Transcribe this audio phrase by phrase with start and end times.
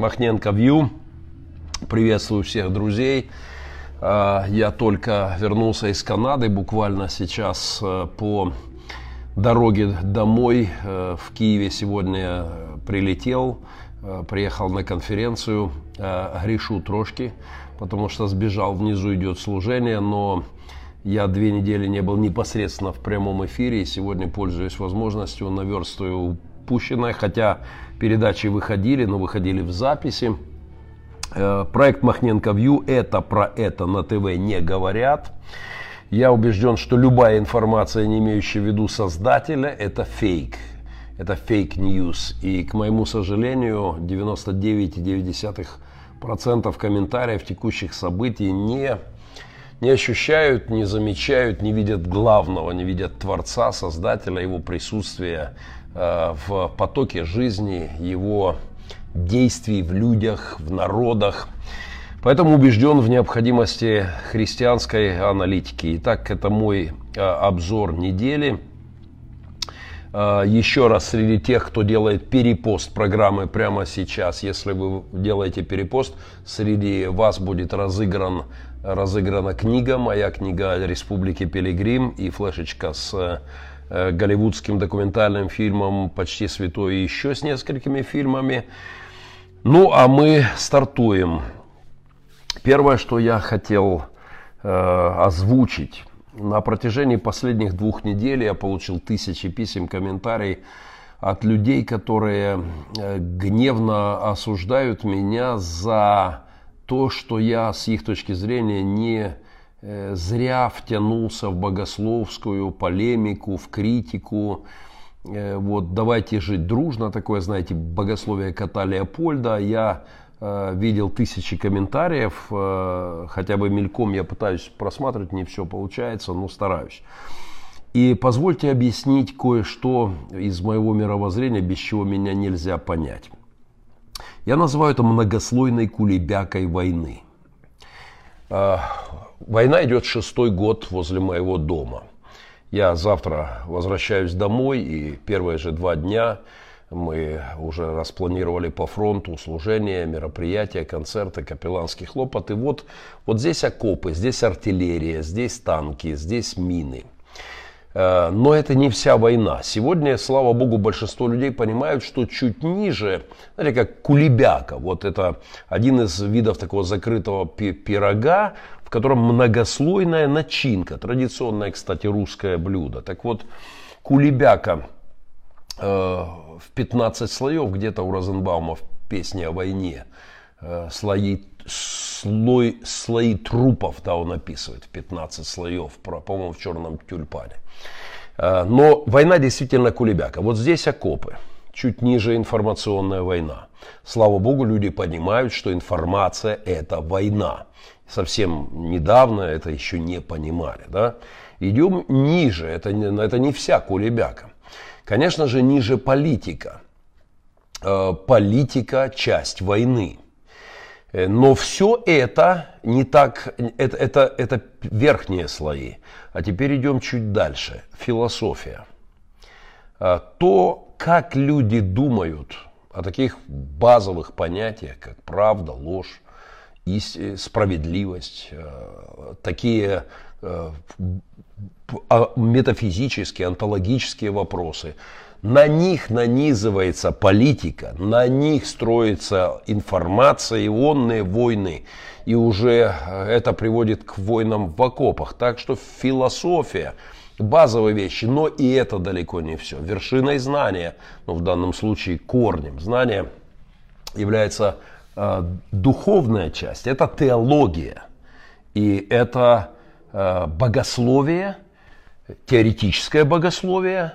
[0.00, 0.88] Махненко Вью.
[1.86, 3.28] Приветствую всех друзей.
[4.00, 8.54] А, я только вернулся из Канады, буквально сейчас э, по
[9.36, 12.46] дороге домой э, в Киеве сегодня
[12.86, 13.58] прилетел,
[14.02, 17.34] э, приехал на конференцию, грешу трошки,
[17.78, 20.44] потому что сбежал, внизу идет служение, но
[21.04, 26.38] я две недели не был непосредственно в прямом эфире, и сегодня, пользуясь возможностью, наверстываю
[26.70, 27.58] упущенное, хотя
[27.98, 30.36] передачи выходили, но выходили в записи.
[31.34, 35.32] Э, проект Махненко Вью это про это на ТВ не говорят.
[36.10, 40.56] Я убежден, что любая информация, не имеющая в виду создателя, это фейк.
[41.18, 42.36] Это фейк ньюс.
[42.42, 48.96] И, к моему сожалению, 99,9% комментариев текущих событий не,
[49.80, 55.54] не ощущают, не замечают, не видят главного, не видят Творца, Создателя, Его присутствия
[55.94, 58.56] в потоке жизни, его
[59.14, 61.48] действий в людях, в народах.
[62.22, 65.96] Поэтому убежден в необходимости христианской аналитики.
[65.96, 68.60] Итак, это мой э, обзор недели.
[70.12, 76.14] Э, еще раз, среди тех, кто делает перепост программы прямо сейчас, если вы делаете перепост,
[76.44, 78.42] среди вас будет разыгран,
[78.82, 83.38] разыграна книга, моя книга «Республики Пилигрим» и флешечка с Э,
[83.90, 88.64] голливудским документальным фильмом «Почти святой» и еще с несколькими фильмами.
[89.64, 91.42] Ну, а мы стартуем.
[92.62, 94.04] Первое, что я хотел
[94.62, 96.04] э, озвучить.
[96.34, 100.58] На протяжении последних двух недель я получил тысячи писем, комментариев
[101.18, 102.62] от людей, которые
[102.98, 106.44] э, гневно осуждают меня за
[106.86, 109.49] то, что я с их точки зрения не Э,
[109.82, 114.66] зря втянулся в богословскую полемику, в критику.
[115.24, 119.58] Э, вот давайте жить дружно, такое, знаете, богословие кота Леопольда.
[119.58, 120.04] Я
[120.40, 122.46] э, видел тысячи комментариев,
[123.30, 127.02] хотя бы мельком я пытаюсь просматривать, не все получается, но стараюсь.
[127.92, 133.30] И позвольте объяснить кое-что из моего мировоззрения, без чего меня нельзя понять.
[134.46, 137.22] Я называю это многослойной кулебякой войны.
[139.46, 142.02] Война идет шестой год возле моего дома.
[142.70, 146.40] Я завтра возвращаюсь домой, и первые же два дня
[146.90, 152.50] мы уже распланировали по фронту служения, мероприятия, концерты, капелланский хлопот.
[152.50, 152.84] И вот,
[153.24, 157.04] вот здесь окопы, здесь артиллерия, здесь танки, здесь мины.
[157.94, 159.62] Э, но это не вся война.
[159.62, 163.22] Сегодня, слава богу, большинство людей понимают, что чуть ниже,
[163.56, 165.36] знаете, как кулебяка, вот это
[165.68, 168.54] один из видов такого закрытого пирога,
[168.90, 170.98] в котором многослойная начинка.
[170.98, 173.02] Традиционное, кстати, русское блюдо.
[173.02, 173.44] Так вот,
[174.02, 174.88] кулебяка
[175.78, 180.06] э, в 15 слоев, где-то у Розенбаума в песне о войне,
[180.60, 181.36] э, слои,
[181.66, 187.54] слой, слои трупов, да, он описывает, в 15 слоев, по-моему, в черном тюльпане.
[188.38, 190.40] Э, но война действительно кулебяка.
[190.40, 191.36] Вот здесь окопы,
[191.72, 193.68] чуть ниже информационная война.
[194.02, 197.66] Слава богу, люди понимают, что информация– это война
[198.10, 200.84] совсем недавно это еще не понимали.
[200.88, 201.16] Да?
[201.60, 204.50] Идем ниже, это, это не вся кулебяка.
[205.04, 206.80] Конечно же, ниже политика.
[207.82, 210.18] Э, политика– часть войны.
[211.12, 215.94] Э, но все это не так, это, это, это верхние слои.
[216.32, 217.82] А теперь идем чуть дальше.
[217.98, 218.84] Философия.
[219.98, 222.56] Э, то, как люди думают
[222.92, 226.20] о таких базовых понятиях, как правда, ложь,
[226.86, 230.04] Э, справедливость, э, такие
[230.42, 230.70] э,
[232.08, 234.94] а, метафизические, онтологические вопросы.
[235.42, 241.84] На них нанизывается политика, на них строится информация, ионные войны.
[242.26, 242.94] И уже
[243.28, 245.32] это приводит к войнам в окопах.
[245.34, 246.94] Так что философия,
[247.38, 249.78] базовые вещи, но и это далеко не все.
[249.80, 250.96] Вершиной знания,
[251.26, 253.26] ну в данном случае корнем знания,
[254.14, 254.76] является
[255.72, 258.04] духовная часть– это теология.
[258.74, 259.70] И это
[260.12, 261.56] э, богословие,
[262.46, 264.14] теоретическое богословие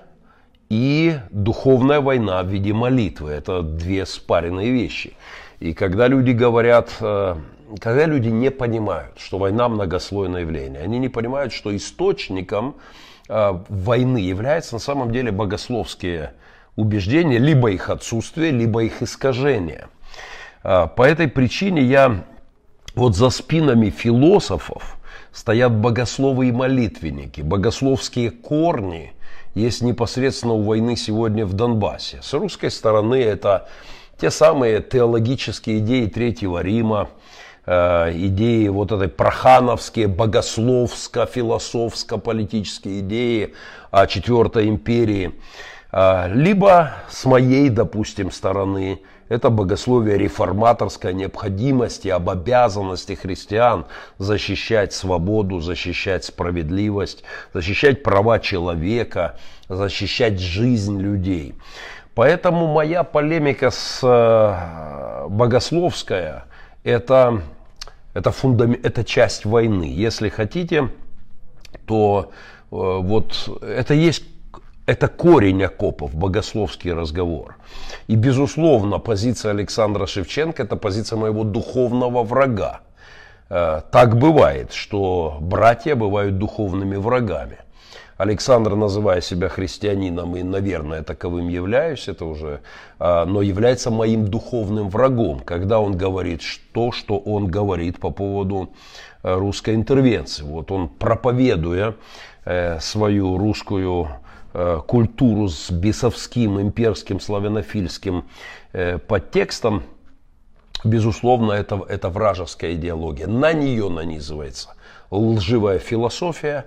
[0.69, 3.31] и духовная война в виде молитвы.
[3.31, 5.13] Это две спаренные вещи.
[5.59, 7.35] И когда люди говорят, э,
[7.81, 12.75] когда люди не понимают, что война многослойное явление, они не понимают, что источником
[13.27, 16.33] войны являются на самом деле богословские
[16.75, 19.87] убеждения, либо их отсутствие, либо их искажение–
[20.65, 22.23] по этой причине я
[22.95, 24.97] вот за спинами философов
[25.31, 27.41] стоят богословы и молитвенники.
[27.41, 29.13] Богословские корни
[29.53, 32.17] есть непосредственно у войны сегодня в Донбассе.
[32.23, 33.69] С русской стороны это
[34.19, 37.09] те самые теологические идеи Третьего Рима,
[37.65, 43.53] э, идеи вот этой прохановские, богословско-философско-политические идеи
[44.07, 45.35] Четвертой империи,
[45.91, 53.85] э, либо с моей, допустим, стороны– это богословие реформаторской необходимости, об обязанности христиан
[54.17, 57.23] защищать свободу, защищать справедливость,
[57.53, 59.37] защищать права человека,
[59.67, 61.55] защищать жизнь людей.
[62.13, 66.45] Поэтому моя полемика с э, богословская
[66.83, 67.41] это,
[68.13, 69.91] это, фундам, это часть войны.
[69.91, 70.89] Если хотите,
[71.85, 74.23] то э, вот это есть
[74.85, 77.55] это корень окопов, богословский разговор.
[78.07, 82.81] И, безусловно, позиция Александра Шевченко– это позиция моего духовного врага.
[83.49, 87.57] Э, так бывает, что братья бывают духовными врагами.
[88.17, 92.61] Александр, называя себя христианином, и, наверное, таковым являюсь, это уже,
[92.99, 96.41] э, но является моим духовным врагом, когда он говорит
[96.73, 98.69] то, что он говорит по поводу
[99.23, 100.43] э, русской интервенции.
[100.43, 101.95] Вот он, проповедуя
[102.79, 104.07] свою русскую
[104.87, 108.25] культуру с бесовским, имперским, славянофильским
[108.73, 109.83] э, подтекстом,
[110.83, 113.27] безусловно, это, это вражеская идеология.
[113.27, 114.75] На нее нанизывается
[115.11, 116.65] лживая философия,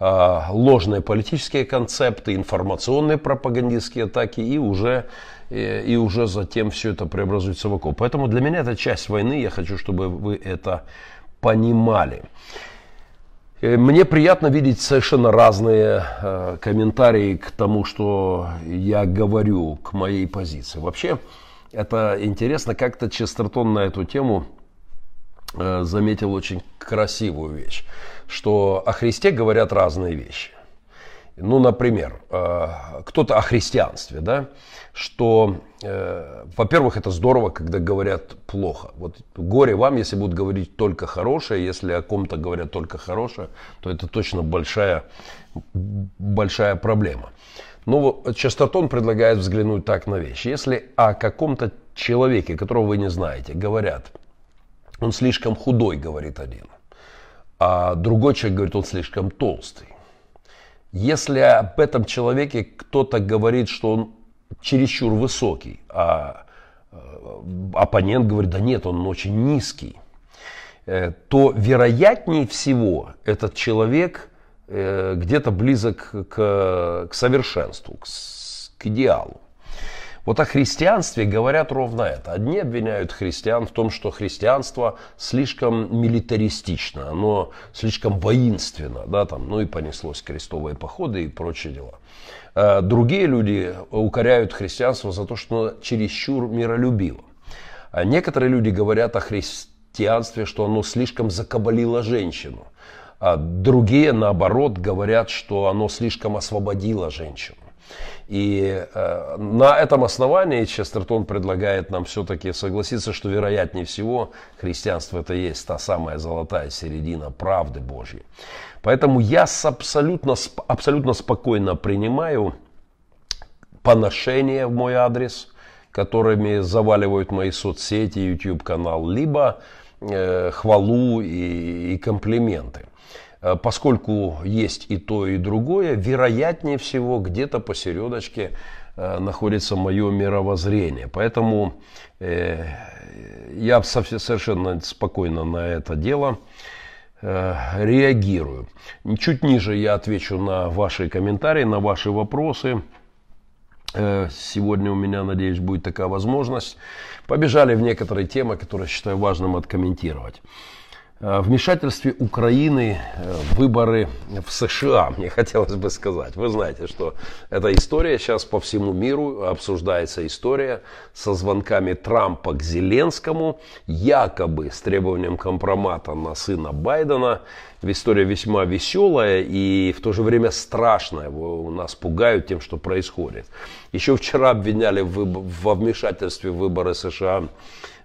[0.00, 5.06] э, ложные политические концепты, информационные пропагандистские атаки и уже,
[5.50, 7.96] и уже затем все это преобразуется в окоп.
[7.98, 10.84] Поэтому для меня это часть войны, я хочу, чтобы вы это
[11.40, 12.22] понимали.
[13.60, 20.26] Э, мне приятно видеть совершенно разные э, комментарии к тому, что я говорю, к моей
[20.26, 20.78] позиции.
[20.78, 21.18] Вообще,
[21.72, 24.46] это интересно, как-то Честертон на эту тему
[25.54, 27.84] э, заметил очень красивую вещь,
[28.28, 30.50] что о Христе говорят разные вещи.
[31.38, 32.68] Ну, например, э,
[33.04, 34.46] кто-то о христианстве, да,
[34.94, 38.92] что, э, во-первых, это здорово, когда говорят плохо.
[38.96, 43.48] Вот горе вам, если будут говорить только хорошее, если о ком-то говорят только хорошее,
[43.80, 45.04] то это точно большая,
[45.74, 47.32] большая проблема.
[47.84, 50.48] Но Честертон предлагает взглянуть так на вещи.
[50.48, 54.10] Если о каком-то человеке, которого вы не знаете, говорят,
[55.00, 56.66] он слишком худой, говорит один,
[57.58, 59.95] а другой человек говорит, он слишком толстый
[60.96, 64.14] если об этом человеке кто-то говорит, что он
[64.60, 66.46] чересчур высокий, а
[66.90, 66.96] э,
[67.74, 69.96] оппонент говорит, да нет, он очень низкий,
[70.86, 74.30] э, то вероятнее всего этот человек
[74.68, 78.06] э, где-то близок к, к совершенству, к,
[78.78, 79.40] к идеалу.
[80.26, 82.32] Вот о христианстве говорят ровно это.
[82.32, 89.60] Одни обвиняют христиан в том, что христианство слишком милитаристично, оно слишком воинственно, да, там, ну
[89.60, 91.94] и понеслось крестовые походы и прочие дела.
[92.56, 97.22] А другие люди укоряют христианство за то, что оно чересчур миролюбиво.
[97.92, 102.66] А некоторые люди говорят о христианстве, что оно слишком закабалило женщину.
[103.20, 107.58] А другие, наоборот, говорят, что оно слишком освободило женщину.
[108.28, 115.34] И э, на этом основании Честертон предлагает нам все-таки согласиться, что вероятнее всего христианство это
[115.34, 118.22] есть та самая золотая середина правды Божьей.
[118.82, 120.34] Поэтому я абсолютно,
[120.66, 122.54] абсолютно спокойно принимаю
[123.82, 125.48] поношения в мой адрес,
[125.92, 129.60] которыми заваливают мои соцсети, YouTube канал, либо
[130.00, 132.86] э, хвалу и, и комплименты.
[133.46, 138.50] Э, поскольку есть и то, и другое, вероятнее всего где-то посередочке
[138.96, 141.06] э, находится мое мировоззрение.
[141.06, 141.74] Поэтому
[142.18, 142.66] э,
[143.52, 146.38] я совершенно спокойно на это дело
[147.22, 148.68] реагирую.
[149.18, 152.82] Чуть ниже я отвечу на ваши комментарии, на ваши вопросы.
[153.94, 156.76] Сегодня у меня, надеюсь, будет такая возможность.
[157.26, 160.42] Побежали в некоторые темы, которые считаю важным откомментировать.
[161.18, 164.06] Э, вмешательстве Украины э, в выборы
[164.46, 166.36] в США, мне хотелось бы сказать.
[166.36, 167.14] Вы знаете, что
[167.48, 170.82] эта история сейчас по всему миру обсуждается история
[171.14, 177.40] со звонками Трампа к Зеленскому, якобы с требованием компромата на сына Байдена.
[177.80, 181.30] История весьма веселая и в то же время страшная.
[181.30, 183.46] У нас пугают тем, что происходит.
[183.92, 187.48] Еще вчера обвиняли во вмешательстве в выборы США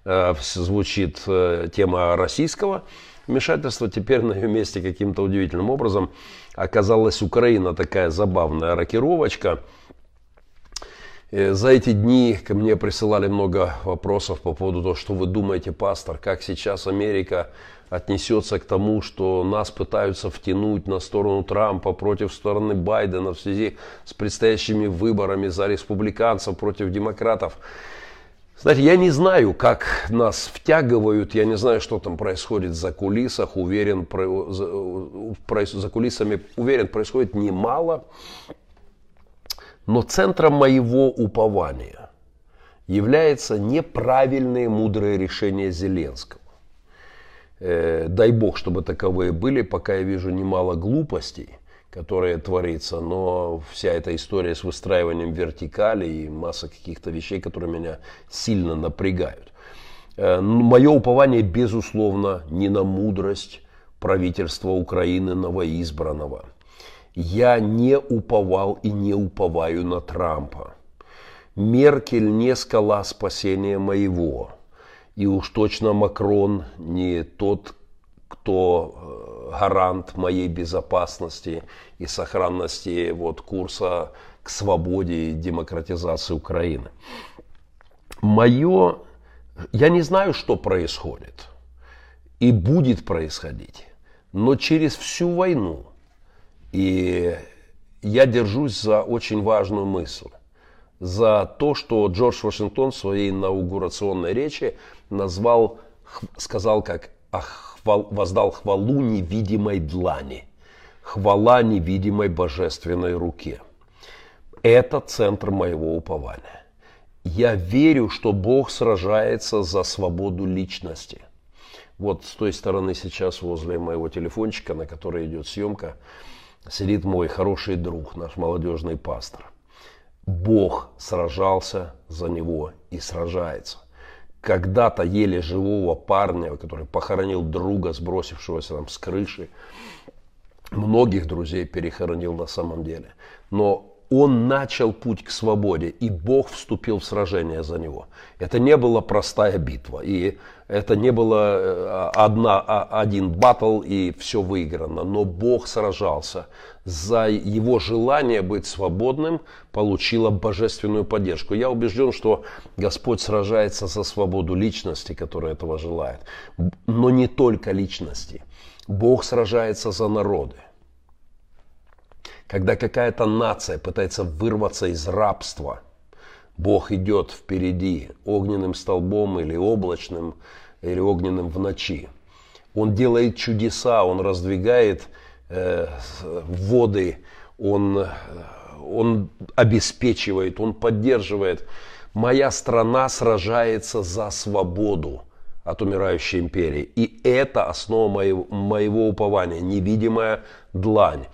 [0.05, 2.83] звучит э, тема российского
[3.27, 3.89] вмешательства.
[3.89, 6.11] Теперь на ее месте каким-то удивительным образом
[6.55, 9.59] оказалась Украина, такая забавная рокировочка.
[11.31, 15.71] Э, за эти дни ко мне присылали много вопросов по поводу того, что вы думаете,
[15.71, 17.51] пастор, как сейчас Америка
[17.89, 23.77] отнесется к тому, что нас пытаются втянуть на сторону Трампа против стороны Байдена в связи
[24.05, 27.57] с предстоящими выборами за республиканцев против демократов.
[28.57, 33.57] Знаете, я не знаю, как нас втягивают, я не знаю, что там происходит за кулисах,
[33.57, 38.05] уверен, про, за, за кулисами, уверен, происходит немало.
[39.87, 42.11] Но центром моего упования
[42.85, 46.41] является неправильные мудрые решения Зеленского.
[47.59, 51.57] Э, дай бог, чтобы таковые были, пока я вижу немало глупостей
[51.91, 57.99] которое творится, но вся эта история с выстраиванием вертикали и масса каких-то вещей, которые меня
[58.29, 59.51] сильно напрягают.
[60.15, 63.61] Э, Мое упование, безусловно, не на мудрость
[63.99, 66.45] правительства Украины новоизбранного.
[67.13, 70.73] Я не уповал и не уповаю на Трампа.
[71.55, 74.51] Меркель не скала спасения моего.
[75.17, 77.75] И уж точно Макрон не тот,
[78.29, 79.20] кто э,
[79.51, 81.63] гарант моей безопасности
[81.99, 84.11] и сохранности вот, курса
[84.43, 86.89] к свободе и демократизации Украины.
[88.21, 88.99] Мое,
[89.73, 91.47] я не знаю, что происходит
[92.39, 93.87] и будет происходить,
[94.31, 95.85] но через всю войну,
[96.71, 97.35] и
[98.01, 100.29] я держусь за очень важную мысль,
[100.99, 104.77] за то, что Джордж Вашингтон в своей инаугурационной речи
[105.09, 105.79] назвал,
[106.37, 110.45] сказал как ах хвал, воздал хвалу невидимой длани,
[111.01, 113.61] хвала невидимой божественной руке.
[114.63, 116.65] Это центр моего упования.
[117.23, 121.21] Я верю, что Бог сражается за свободу личности.
[121.97, 125.97] Вот с той стороны сейчас возле моего телефончика, на которой идет съемка,
[126.69, 129.51] сидит мой хороший друг, наш молодежный пастор.
[130.25, 133.77] Бог сражался за него и сражается
[134.41, 139.49] когда-то еле живого парня, который похоронил друга, сбросившегося там с крыши.
[140.71, 143.13] Многих друзей перехоронил на самом деле.
[143.51, 148.07] Но он начал путь к свободе, и Бог вступил в сражение за него.
[148.39, 150.37] Это не была простая битва, и
[150.67, 155.03] это не было э, одна, а, один батл, и все выиграно.
[155.03, 156.47] Но Бог сражался
[156.83, 159.39] за его желание быть свободным,
[159.71, 161.53] получило божественную поддержку.
[161.53, 162.43] Я убежден, что
[162.75, 166.19] Господь сражается за свободу личности, которая этого желает.
[166.85, 168.43] Но не только личности.
[168.87, 170.55] Бог сражается за народы.
[172.51, 175.79] Когда какая-то нация пытается вырваться из рабства,
[176.57, 180.35] Бог идет впереди огненным столбом или облачным,
[180.81, 182.09] или огненным в ночи.
[182.75, 185.07] Он делает чудеса, он раздвигает
[185.47, 185.87] э,
[186.21, 187.19] воды,
[187.57, 188.05] он,
[188.85, 191.65] он обеспечивает, он поддерживает.
[192.13, 195.23] Моя страна сражается за свободу
[195.63, 196.83] от умирающей империи.
[196.97, 200.43] И это основа моего, моего упования, невидимая
[200.73, 201.27] длань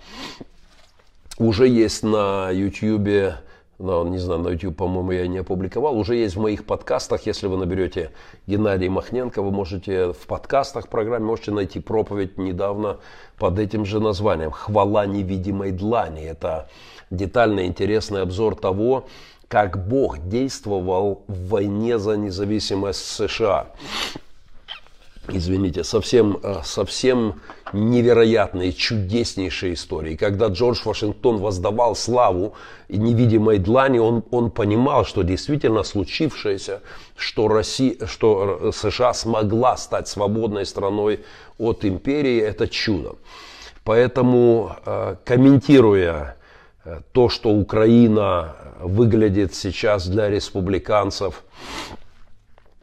[1.38, 3.34] уже есть на YouTube,
[3.78, 7.46] ну, не знаю, на YouTube, по-моему, я не опубликовал, уже есть в моих подкастах, если
[7.46, 8.10] вы наберете
[8.46, 12.98] Геннадий Махненко, вы можете в подкастах программе можете найти проповедь недавно
[13.38, 16.24] под этим же названием «Хвала невидимой длани».
[16.24, 16.68] Это
[17.10, 19.06] детальный интересный обзор того,
[19.46, 23.68] как Бог действовал в войне за независимость США
[25.28, 27.40] извините, совсем, э, совсем
[27.72, 30.16] невероятные, чудеснейшие истории.
[30.16, 32.54] Когда Джордж Вашингтон воздавал славу
[32.88, 36.80] невидимой длани, он, он понимал, что действительно случившееся,
[37.16, 41.20] что, Россия, что США смогла стать свободной страной
[41.58, 43.16] от империи, это чудо.
[43.84, 46.36] Поэтому, э, комментируя
[46.84, 51.42] э, то, что Украина выглядит сейчас для республиканцев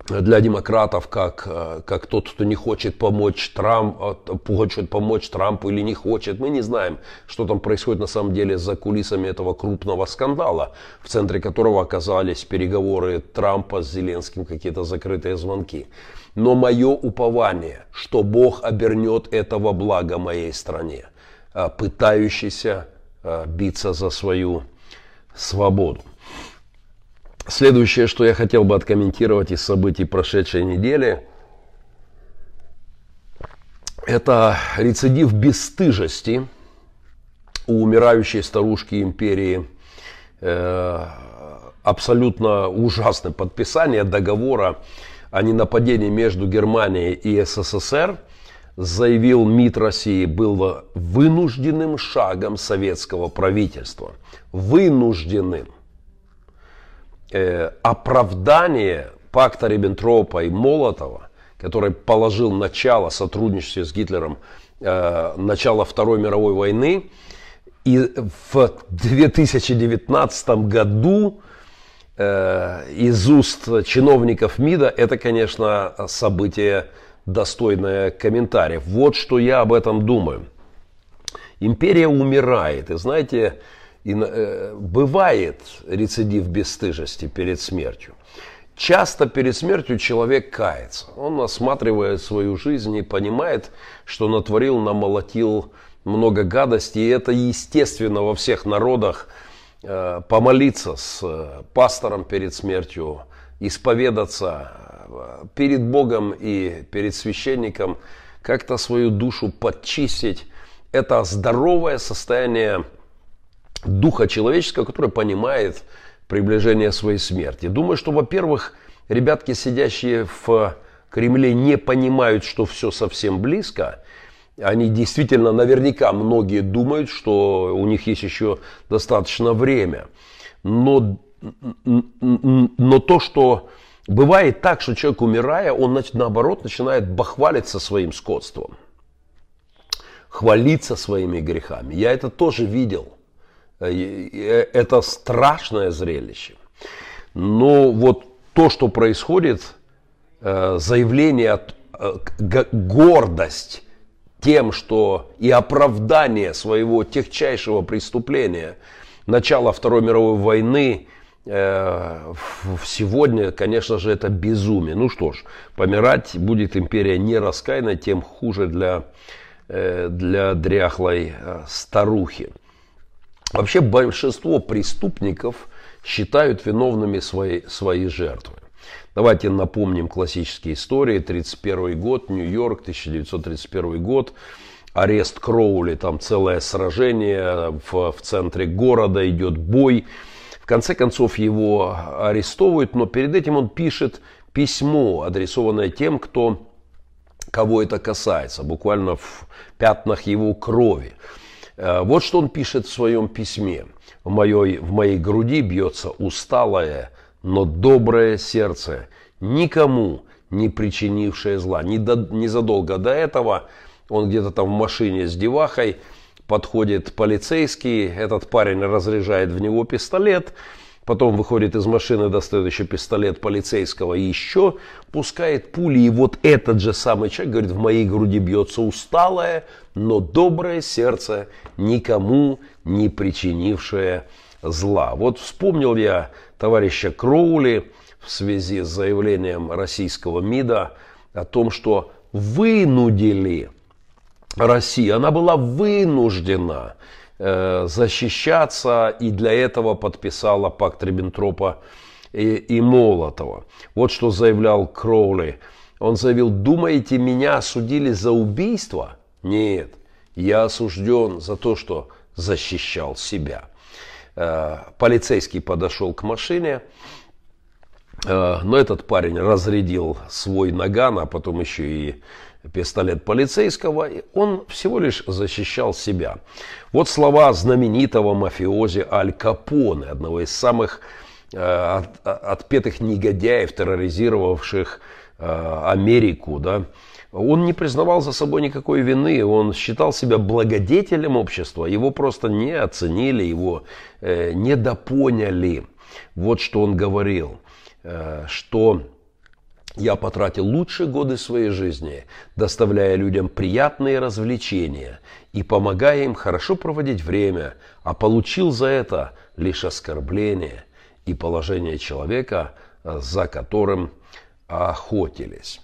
[0.10, 5.82] для демократов как, э, как тот, кто не хочет помочь Трампу, хочет помочь Трампу или
[5.82, 6.40] не хочет.
[6.40, 6.98] Мы не знаем,
[7.28, 12.44] что там происходит на самом деле за кулисами этого крупного скандала, в центре которого оказались
[12.46, 15.88] переговоры Трампа с Зеленским, какие-то закрытые звонки.
[16.36, 21.06] Но мое упование, что Бог обернет этого блага моей стране,
[21.54, 22.88] э, пытающейся
[23.24, 24.64] э, биться за свою
[25.34, 26.02] свободу.
[27.48, 31.24] Следующее, что я хотел бы откомментировать из событий прошедшей недели,
[34.08, 36.48] это рецидив бесстыжести
[37.68, 39.68] у умирающей старушки империи.
[40.42, 41.06] Э,
[41.84, 44.80] абсолютно ужасное подписание договора
[45.30, 48.18] о ненападении между Германией и СССР,
[48.76, 54.14] заявил МИД России, был вынужденным шагом советского правительства.
[54.52, 55.68] Вынужденным
[57.36, 64.38] э, оправдание пакта Риббентропа и Молотова, который положил начало сотрудничеству с Гитлером,
[64.80, 67.10] э, начало Второй мировой войны,
[67.84, 68.10] и
[68.52, 71.42] в 2019 году
[72.18, 76.88] э, из уст чиновников МИДа, это, конечно, событие
[77.26, 78.84] достойное комментариев.
[78.86, 80.46] Вот что я об этом думаю.
[81.60, 82.90] Империя умирает.
[82.92, 83.60] И знаете,
[84.06, 88.14] и, э, бывает рецидив бесстыжести перед смертью.
[88.76, 91.08] Часто перед смертью человек кается.
[91.18, 93.72] Он осматривает свою жизнь и понимает,
[94.06, 95.72] что натворил, намолотил
[96.04, 97.08] много гадостей.
[97.08, 99.28] И это естественно во всех народах
[99.82, 103.22] э, помолиться с э, пастором перед смертью,
[103.60, 104.72] исповедаться
[105.08, 107.98] э, перед Богом и перед священником,
[108.44, 110.46] как-то свою душу подчистить.
[110.92, 112.84] Это здоровое состояние
[113.88, 115.84] духа человеческого, которое понимает,
[116.28, 117.68] приближение своей смерти.
[117.68, 118.74] Думаю, что, во-первых,
[119.10, 120.76] ребятки, сидящие в
[121.10, 124.04] Кремле, не понимают, что все совсем близко.
[124.62, 130.08] Они действительно, наверняка, многие думают, что у них есть еще достаточно время.
[130.64, 131.20] Но,
[131.84, 133.70] но то, что
[134.08, 138.78] бывает так, что человек, умирая, он, наоборот, начинает бахвалиться своим скотством.
[140.30, 141.94] Хвалиться своими грехами.
[141.96, 143.15] Я это тоже видел.
[143.80, 146.56] Э, это страшное зрелище.
[147.34, 149.62] Но вот то, что происходит,
[150.42, 151.60] э, заявление,
[152.00, 152.14] э,
[152.72, 153.84] гордость
[154.40, 158.78] тем, что и оправдание своего техчайшего преступления
[159.26, 161.08] начала Второй мировой войны
[162.84, 164.96] сегодня, конечно же, это безумие.
[164.96, 165.44] Ну что ж,
[165.76, 169.04] помирать будет империя не раскаянной, тем хуже для,
[169.68, 171.36] для дряхлой
[171.68, 172.50] старухи.
[173.54, 175.68] Вообще большинство преступников
[176.04, 178.56] считают виновными свои, свои жертвы.
[179.16, 181.20] Давайте напомним классические истории.
[181.20, 184.34] 1931 год, Нью-Йорк, 1931 год.
[184.94, 190.06] Арест Кроули, там целое сражение в, в центре города, идет бой.
[190.62, 194.22] В конце концов его арестовывают, но перед этим он пишет
[194.52, 196.72] письмо, адресованное тем, кто,
[197.52, 199.48] кого это касается, буквально в
[199.78, 201.14] пятнах его крови.
[201.78, 203.86] Э, вот что он пишет в своем письме.
[204.24, 207.12] В моей, в моей груди бьется усталое,
[207.44, 209.08] но доброе сердце,
[209.40, 211.84] никому не причинившее зла.
[211.84, 213.70] Незадолго до этого
[214.10, 215.98] он где-то там в машине с девахой,
[216.48, 220.54] подходит полицейский, этот парень разряжает в него пистолет,
[221.06, 224.76] Потом выходит из машины, достает еще пистолет полицейского и еще
[225.12, 226.00] пускает пули.
[226.00, 231.48] И вот этот же самый человек говорит, в моей груди бьется усталое, но доброе сердце,
[231.78, 234.26] никому не причинившее
[234.64, 235.14] зла.
[235.14, 240.94] Вот вспомнил я товарища Кроули в связи с заявлением российского МИДа
[241.34, 243.70] о том, что вынудили
[244.56, 246.96] Россию, она была вынуждена
[247.38, 251.82] защищаться, и для этого подписала пакт Риббентропа
[252.32, 253.66] и, и Молотова.
[253.94, 255.60] Вот что заявлял Кроули.
[256.00, 259.18] Он заявил, думаете, меня осудили за убийство?
[259.44, 259.96] Нет,
[260.36, 263.70] я осужден за то, что защищал себя.
[264.36, 266.82] Э, полицейский подошел к машине,
[268.26, 272.24] э, но этот парень разрядил свой наган, а потом еще и
[272.74, 276.38] пистолет полицейского, он всего лишь защищал себя.
[276.92, 281.02] Вот слова знаменитого мафиози Аль Капоне, одного из самых
[281.54, 285.00] э, отпетых негодяев, терроризировавших
[285.38, 286.60] э, Америку.
[286.60, 286.86] Да?
[287.32, 292.72] Он не признавал за собой никакой вины, он считал себя благодетелем общества, его просто не
[292.72, 293.84] оценили, его
[294.22, 295.84] э, недопоняли.
[296.36, 297.60] Вот что он говорил,
[298.04, 299.02] э, что
[299.96, 305.20] я потратил лучшие годы своей жизни, доставляя людям приятные развлечения
[305.54, 310.86] и помогая им хорошо проводить время, а получил за это лишь оскорбление
[311.26, 314.12] и положение человека, за которым
[314.68, 315.82] охотились.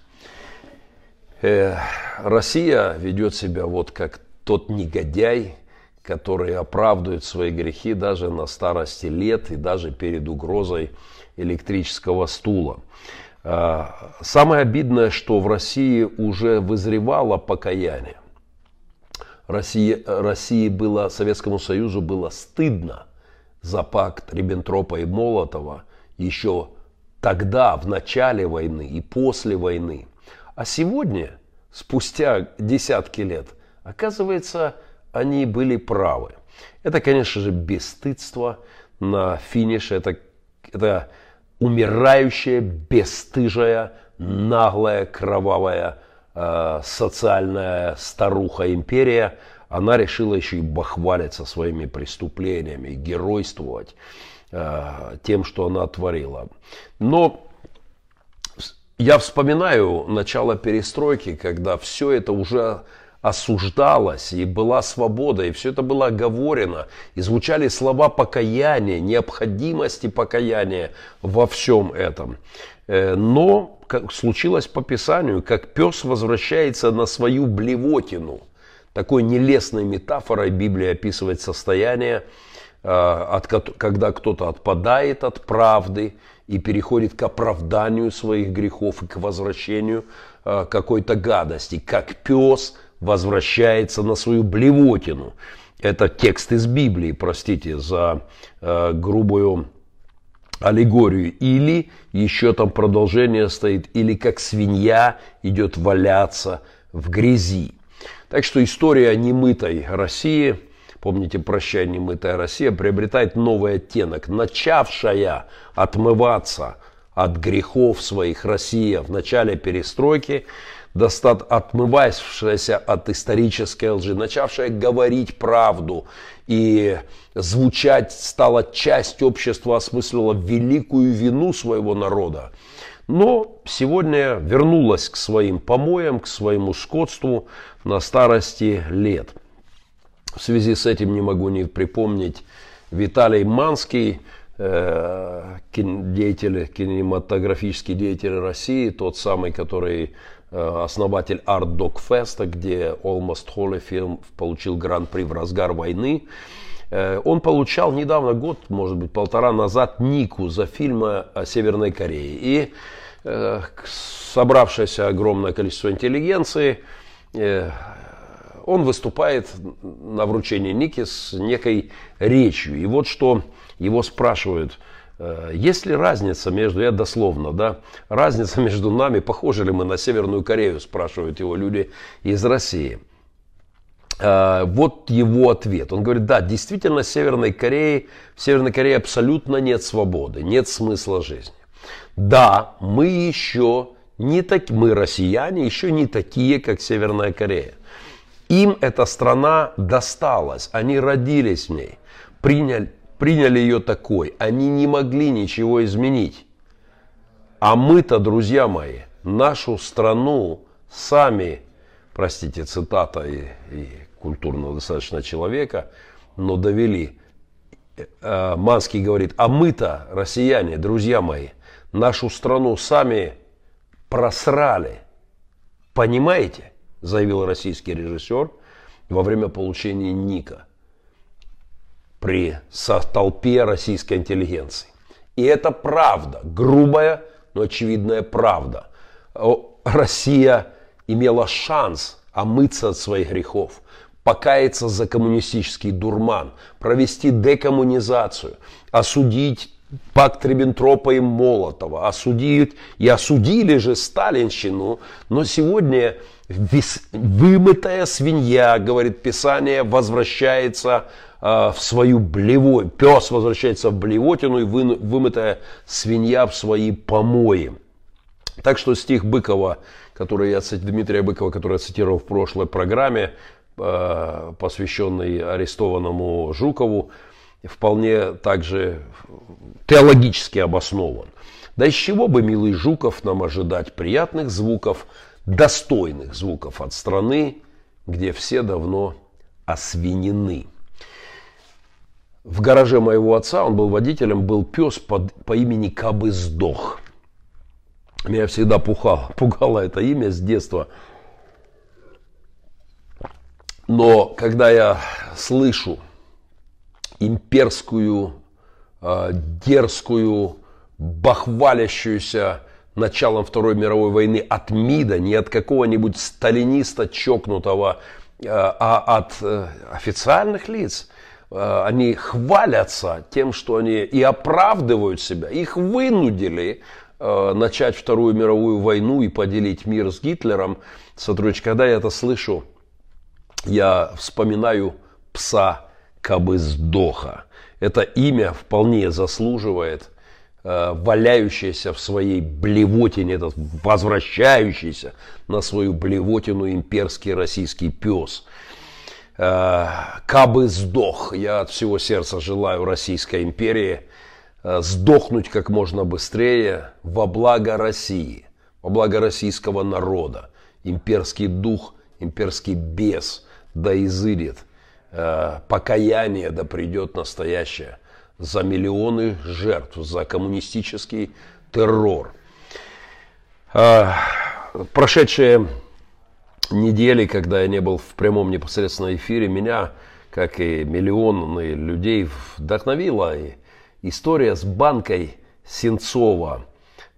[1.42, 1.78] Э,
[2.20, 5.56] Россия ведет себя вот как тот негодяй,
[6.04, 10.92] который оправдывает свои грехи даже на старости лет и даже перед угрозой
[11.38, 12.80] электрического стула.
[13.44, 18.18] А, самое обидное, что в России уже вызревало покаяние.
[19.48, 23.08] России, России было, Советскому Союзу было стыдно
[23.62, 25.84] за пакт Риббентропа и Молотова
[26.18, 26.70] еще
[27.20, 30.08] тогда, в начале войны и после войны.
[30.56, 31.40] А сегодня,
[31.72, 33.48] спустя десятки лет,
[33.84, 34.76] оказывается,
[35.12, 36.34] они были правы.
[36.84, 38.60] Это, конечно же, бесстыдство
[39.00, 39.96] на финише.
[39.96, 40.18] Это,
[40.72, 41.10] это
[41.62, 46.00] умирающая, бесстыжая, наглая, кровавая
[46.36, 49.38] э, социальная старуха-империя,
[49.70, 53.96] она решила еще и бахвалиться своими преступлениями, геройствовать.
[54.52, 56.50] э, тем, что она творила.
[57.00, 57.48] Но
[58.98, 62.84] я вспоминаю начало перестройки, когда все это уже
[63.22, 70.92] осуждалось, и была свобода, и все это было оговорено, и звучали слова покаяния, необходимости покаяния
[71.22, 72.38] во всем этом.
[72.88, 78.42] Э, но как случилось по Писанию, как пес возвращается на свою блевотину.
[78.94, 82.24] Такой нелестной метафорой Библия описывает состояние,
[82.84, 83.40] э,
[83.78, 86.16] когда кто-то отпадает от правды
[86.48, 90.06] и переходит к оправданию своих грехов и к возвращению
[90.44, 95.34] э, какой-то гадости, как пес возвращается на свою блевотину.
[95.82, 98.22] Это текст из Библии, простите за
[98.62, 99.68] э, грубую
[100.60, 101.34] аллегорию.
[101.40, 106.62] Или еще там продолжение стоит, или как свинья идет валяться
[106.94, 107.74] в грязи.
[108.30, 110.60] Так что история немытой России,
[111.00, 114.28] помните, прощай, немытая Россия, приобретает новый оттенок.
[114.28, 116.78] Начавшая отмываться
[117.16, 120.46] от грехов своих Россия в начале перестройки–
[120.94, 126.06] достат, отмывавшаяся от исторической лжи, начавшая говорить правду
[126.48, 127.00] и
[127.34, 132.52] звучать стала часть общества, осмыслила великую вину своего народа.
[133.08, 137.48] Но сегодня вернулась к своим помоям, к своему скотству
[137.84, 139.30] на старости лет.
[140.36, 142.44] В связи с этим не могу не припомнить
[142.90, 144.22] Виталий Манский,
[144.58, 150.14] э, деятель, кинематографический деятель России, тот самый, который
[150.52, 156.24] основатель Art Dog Fest, где Almost Holy фильм получил гран-при в разгар войны.
[156.90, 162.38] Э, он получал недавно, год, может быть, полтора назад, Нику за фильмы о Северной Корее.
[162.42, 162.74] И
[163.24, 166.80] э, собравшееся огромное количество интеллигенции,
[167.34, 169.50] он выступает
[169.82, 172.78] на вручении Ники с некой речью.
[172.78, 173.44] И вот что
[173.80, 174.91] его спрашивают– Э,
[175.54, 177.80] есть ли разница между, я дословно, да,
[178.10, 181.92] разница между нами, похожи ли мы на Северную Корею, спрашивают его люди
[182.24, 183.00] из России.
[184.22, 185.92] Э, вот его ответ.
[185.94, 191.54] Он говорит, да, действительно, Северной Корее, в Северной Корее абсолютно нет свободы, нет смысла жизни.
[192.16, 197.74] Да, мы еще не так, мы россияне еще не такие, как Северная Корея.
[198.50, 201.98] Им эта страна досталась, они родились в ней,
[202.42, 204.34] приняли, приняли ее такой.
[204.40, 206.48] Они не могли ничего изменить.
[207.60, 211.62] А мы-то, друзья мои, нашу страну сами,
[212.14, 215.92] простите, цитата и, и культурного достаточно человека,
[216.36, 217.20] но довели.
[218.22, 221.50] Э, Манский говорит, а мы-то, россияне, друзья мои,
[221.92, 223.36] нашу страну сами
[224.10, 225.02] просрали.
[225.94, 226.72] Понимаете?
[227.02, 228.50] Заявил российский режиссер
[229.10, 230.66] во время получения Ника–
[232.22, 232.58] при
[233.12, 234.88] толпе российской интеллигенции.
[235.36, 238.88] И это правда, грубая, но очевидная правда.
[239.84, 240.68] Россия
[241.08, 243.82] имела шанс омыться от своих грехов,
[244.24, 248.58] покаяться за коммунистический дурман, провести декоммунизацию,
[248.92, 249.74] осудить
[250.14, 256.18] пакт Риббентропа и Молотова, осудить и осудили же сталинщину, но сегодня
[257.12, 261.06] вымытая свинья, говорит Писание, возвращается
[261.42, 267.74] в свою блево, пес возвращается в блевотину и вы, вымытая свинья в свои помои.
[268.62, 269.80] Так что стих Быкова,
[270.14, 273.34] который я, Дмитрия Быкова, который я цитировал в прошлой программе,
[273.78, 277.10] а, посвященный арестованному Жукову,
[277.64, 279.02] вполне также
[279.88, 281.28] теологически обоснован.
[281.76, 285.08] Да из чего бы, милый Жуков, нам ожидать приятных звуков,
[285.46, 287.58] достойных звуков от страны,
[288.06, 289.16] где все давно
[289.66, 290.68] освинены.
[292.44, 297.00] В гараже моего отца, он был водителем, был пес под, по имени Кабы Сдох.
[298.26, 300.88] Меня всегда пугало, пугало это имя с детства.
[303.88, 305.00] Но когда я
[305.36, 306.00] слышу
[307.20, 308.42] имперскую,
[309.02, 310.58] э, дерзкую,
[310.98, 312.62] бахвалящуюся
[312.96, 318.00] началом Второй мировой войны от МИДа, не от какого-нибудь сталиниста чокнутого,
[318.40, 321.08] э, а от э, официальных лиц–
[321.86, 325.50] они хвалятся тем, что они и оправдывают себя.
[325.50, 326.82] Их вынудили
[327.20, 330.78] э, начать Вторую мировую войну и поделить мир с Гитлером.
[331.16, 332.64] Сотрудничек, когда я это слышу,
[333.66, 334.96] я вспоминаю
[335.34, 335.88] пса
[336.22, 337.44] Кабыздоха.
[337.82, 340.10] Это имя вполне заслуживает
[340.64, 345.14] э, валяющийся в своей блевотине, этот возвращающийся
[345.50, 348.51] на свою блевотину имперский российский пес– Э,
[349.42, 351.34] кабы сдох.
[351.36, 354.02] Я от всего сердца желаю Российской империи
[354.64, 358.46] э, сдохнуть как можно быстрее во благо России,
[358.84, 360.52] во благо российского народа.
[360.84, 364.60] Имперский дух, имперский бес да изырит,
[365.12, 367.98] э, покаяние да придет настоящее
[368.38, 371.32] за миллионы жертв, за коммунистический
[371.72, 372.32] террор.
[373.74, 374.12] Э,
[374.94, 375.68] прошедшие
[376.72, 379.92] недели, когда я не был в прямом непосредственном эфире, меня,
[380.30, 383.36] как и миллионы людей, вдохновила
[384.02, 386.66] история с банкой Сенцова.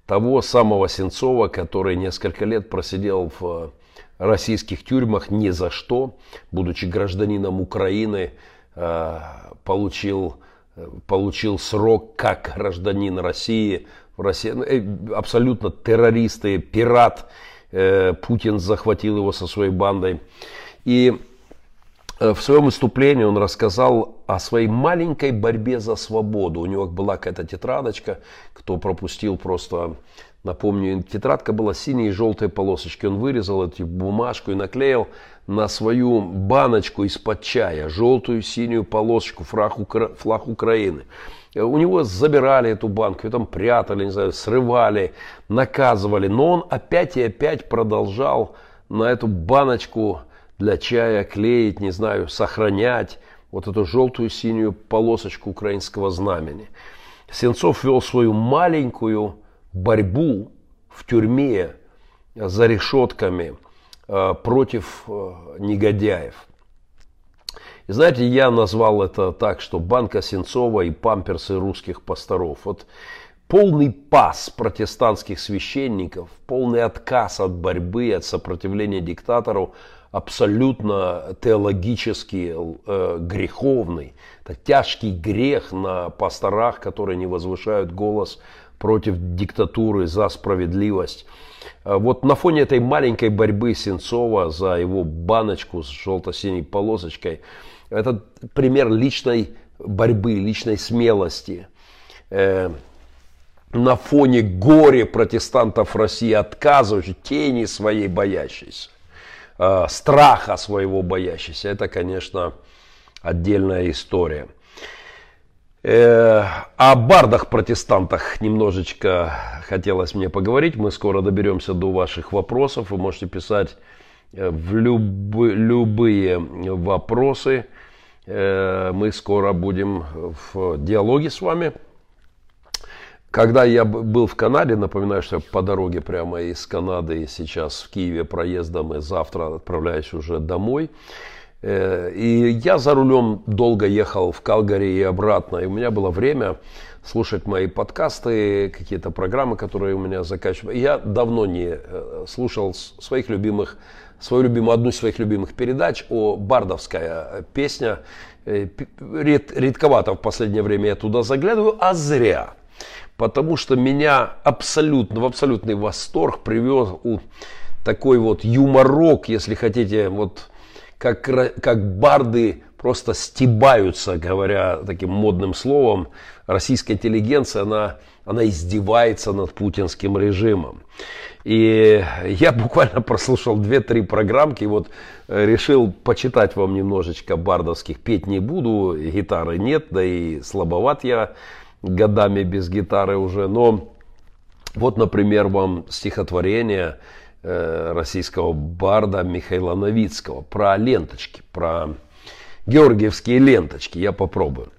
[0.05, 3.71] Того самого Сенцова, который несколько лет просидел в
[4.17, 6.17] российских тюрьмах ни за что,
[6.51, 8.31] будучи гражданином Украины,
[8.75, 9.19] э,
[9.63, 10.37] получил,
[11.07, 13.87] получил срок как гражданин России.
[14.17, 17.52] В России э, абсолютно террористы, пират, Э,
[18.21, 20.19] Путин захватил его со своей бандой.
[20.85, 21.19] И
[22.19, 26.61] э, в своем выступлении он рассказал о своей маленькой борьбе за свободу.
[26.61, 28.19] У него была какая-то тетрадочка,
[28.53, 29.95] кто пропустил просто,
[30.43, 33.05] напомню, тетрадка была синей и желтой полосочки.
[33.05, 35.07] Он вырезал эту бумажку и наклеил
[35.47, 40.09] на свою баночку из-под чая желтую синюю полосочку, флаг, Укра...
[40.09, 41.03] флаг Украины.
[41.55, 45.13] У него забирали эту банку, ее там прятали, не знаю, срывали,
[45.49, 46.27] наказывали.
[46.27, 48.55] Но он опять и опять продолжал
[48.89, 50.21] на эту баночку
[50.57, 53.19] для чая клеить, не знаю, сохранять
[53.51, 56.69] вот эту желтую синюю полосочку украинского знамени.
[57.31, 59.35] Сенцов вел свою маленькую
[59.73, 60.51] борьбу
[60.89, 61.75] в тюрьме
[62.35, 63.55] за решетками
[64.07, 66.47] э, против э, негодяев.
[67.87, 72.59] И знаете, я назвал это так, что банка Сенцова и памперсы русских пасторов.
[72.63, 72.85] Вот
[73.47, 79.73] полный пас протестантских священников, полный отказ от борьбы, от сопротивления диктатору,
[80.11, 84.13] абсолютно теологически э, греховный.
[84.45, 88.39] Это тяжкий грех на пасторах, которые не возвышают голос
[88.79, 91.25] против диктатуры за справедливость.
[91.83, 97.41] Э, вот на фоне этой маленькой борьбы Сенцова за его баночку с желто-синей полосочкой–
[97.93, 98.21] это
[98.53, 101.67] пример личной борьбы, личной смелости.
[102.29, 102.71] Э,
[103.71, 108.89] на фоне горя протестантов России, отказывающих, тени своей боящейся,
[109.57, 111.69] э, страха своего боящейся.
[111.69, 112.53] Это, конечно,
[113.21, 114.47] отдельная история.
[115.83, 116.43] Э,
[116.77, 119.33] о бардах-протестантах немножечко
[119.67, 120.75] хотелось мне поговорить.
[120.75, 122.89] Мы скоро доберемся до ваших вопросов.
[122.89, 123.75] Вы можете писать
[124.31, 125.01] в люб,
[125.35, 127.65] любые вопросы.
[128.25, 130.05] Э, мы скоро будем
[130.53, 131.73] в диалоге с вами.
[133.31, 137.89] Когда я был в Канаде, напоминаю, что я по дороге прямо из Канады сейчас в
[137.89, 140.91] Киеве проездом и завтра отправляюсь уже домой.
[141.61, 145.57] Э, и я за рулем долго ехал в Калгари и обратно.
[145.57, 146.57] И у меня было время
[147.03, 150.79] слушать мои подкасты, какие-то программы, которые у меня заканчиваются.
[150.79, 153.77] Я давно не э, слушал своих любимых
[154.23, 157.99] свою любимую, одну из своих любимых передач, о бардовская песня.
[158.45, 158.67] Э,
[158.99, 162.53] ред, редковато в последнее время я туда заглядываю, а зря.
[163.17, 166.89] Потому что меня абсолютно, в абсолютный восторг привез
[167.83, 170.49] такой вот юморок, если хотите, вот
[170.97, 176.07] как, как барды просто стебаются, говоря таким модным словом.
[176.47, 180.81] Российская интеллигенция, она, она издевается над путинским режимом.
[181.43, 184.87] И я буквально прослушал 2-3 программки, вот
[185.27, 187.99] э, решил почитать вам немножечко бардовских.
[187.99, 191.33] Петь не буду, гитары нет, да и слабоват я
[191.81, 193.49] годами без гитары уже.
[193.49, 193.93] Но
[194.73, 196.97] вот, например, вам стихотворение
[197.43, 201.89] э, российского барда Михаила Новицкого про ленточки, про
[202.65, 203.99] георгиевские ленточки.
[203.99, 204.71] Я попробую.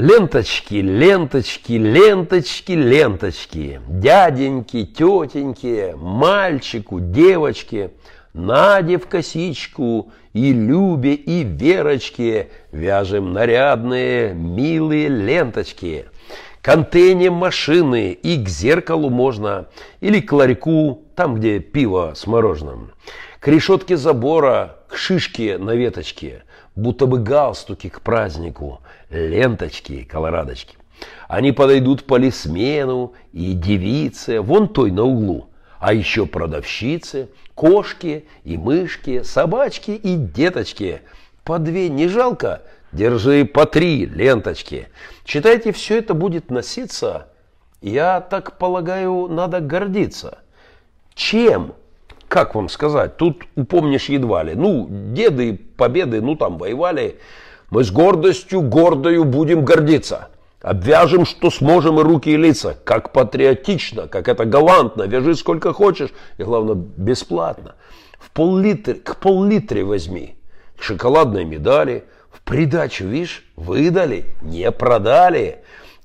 [0.00, 7.90] Ленточки, ленточки, ленточки, ленточки, дяденьки, тетеньки, мальчику, девочке,
[8.32, 16.06] Наде в косичку и Любе и Верочке вяжем нарядные, милые ленточки.
[16.62, 19.66] К антенне машины и к зеркалу можно,
[20.00, 22.92] или к ларьку, там, где пиво с мороженым.
[23.38, 30.76] К решетке забора, к шишке на веточке, будто бы галстуки к празднику, ленточки, колорадочки.
[31.28, 39.22] Они подойдут полисмену и девице, вон той на углу, а еще продавщице, кошки и мышки,
[39.22, 41.02] собачки и деточки.
[41.44, 42.62] По две не жалко?
[42.92, 44.88] Держи по три ленточки.
[45.24, 47.28] Читайте, все это будет носиться.
[47.80, 50.38] Я так полагаю, надо гордиться.
[51.14, 51.74] Чем?
[52.28, 53.16] Как вам сказать?
[53.16, 54.54] Тут упомнишь едва ли.
[54.54, 57.18] Ну, деды победы, ну там воевали.
[57.70, 60.28] Мы с гордостью гордою будем гордиться.
[60.60, 62.76] Обвяжем, что сможем и руки и лица.
[62.84, 65.04] Как патриотично, как это галантно.
[65.04, 66.10] Вяжи сколько хочешь.
[66.36, 67.76] И главное, бесплатно.
[68.18, 70.36] В пол-литре, к пол-литре возьми.
[70.76, 72.04] К шоколадной медали.
[72.30, 75.58] В придачу, видишь, выдали, не продали.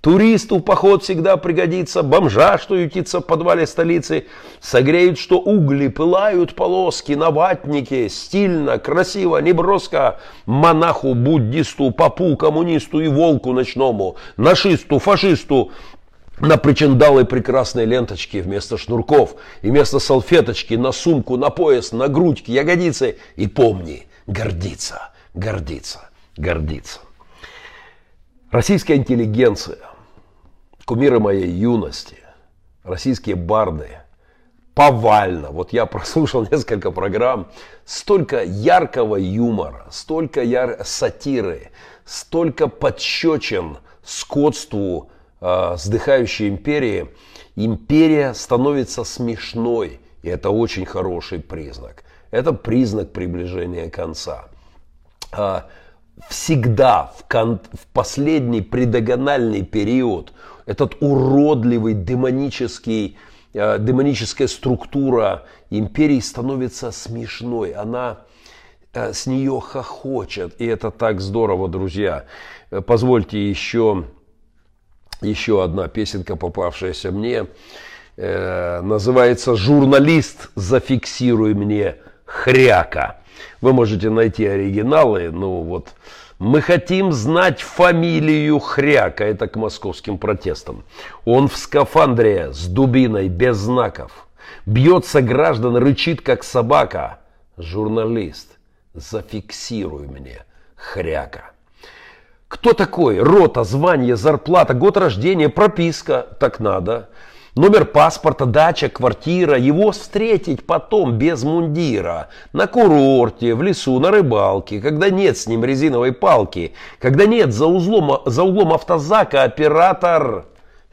[0.06, 4.28] Туристу поход всегда пригодится, бомжа, что ютится в подвале столицы,
[4.62, 13.08] согреют, что угли пылают полоски на ватнике, стильно, красиво, неброско, монаху, буддисту, попу, коммунисту и
[13.08, 15.72] волку ночному, нашисту, фашисту,
[16.40, 22.44] на причиндалы прекрасные ленточки вместо шнурков и вместо салфеточки на сумку, на пояс, на грудь,
[22.44, 23.18] к ягодице.
[23.38, 27.00] И помни, гордиться, гордиться, гордиться.
[28.52, 29.80] Российская интеллигенция–
[30.86, 32.18] кумиры моей юности,
[32.84, 33.90] российские барды,
[34.74, 37.48] повально, вот я прослушал несколько программ,
[37.86, 40.80] столько яркого юмора, столько яр...
[40.84, 41.72] сатиры,
[42.06, 45.10] столько подщечин скотству
[45.42, 47.10] э, сдыхающей империи,
[47.56, 52.04] империя становится смешной, и это очень хороший признак.
[52.30, 54.46] Это признак приближения конца.
[55.32, 55.68] А,
[56.30, 57.60] всегда в, кон...
[57.74, 60.34] в последний предогональный период
[60.66, 63.18] этот уродливый демонический,
[63.54, 67.72] э, демоническая структура империи становится смешной.
[67.72, 68.20] Она
[68.94, 70.60] э, с нее хохочет.
[70.60, 72.26] И это так здорово, друзья.
[72.72, 74.06] Э, позвольте еще,
[75.22, 77.48] еще одна песенка, попавшаяся мне.
[78.18, 83.18] Называется «Журналист, зафиксируй мне хряка».
[83.60, 85.90] Вы можете найти оригиналы, ну вот
[86.40, 90.84] мы хотим знать фамилию Хряка, это к московским протестам.
[91.24, 94.28] Он в скафандре с дубиной без знаков.
[94.66, 97.20] Бьется граждан, рычит как собака.
[97.58, 98.58] Журналист,
[98.94, 100.44] зафиксируй мне
[100.76, 101.52] Хряка.
[102.50, 103.20] Кто такой?
[103.20, 106.28] Рота, звание, зарплата, год рождения, прописка.
[106.40, 107.10] Так надо.
[107.56, 109.58] Номер паспорта, дача, квартира.
[109.58, 112.28] Его встретить потом без мундира.
[112.52, 114.82] На курорте, в лесу, на рыбалке.
[114.82, 116.74] Когда нет с ним резиновой палки.
[117.00, 120.46] Когда нет за, узлом, за углом автозака оператор.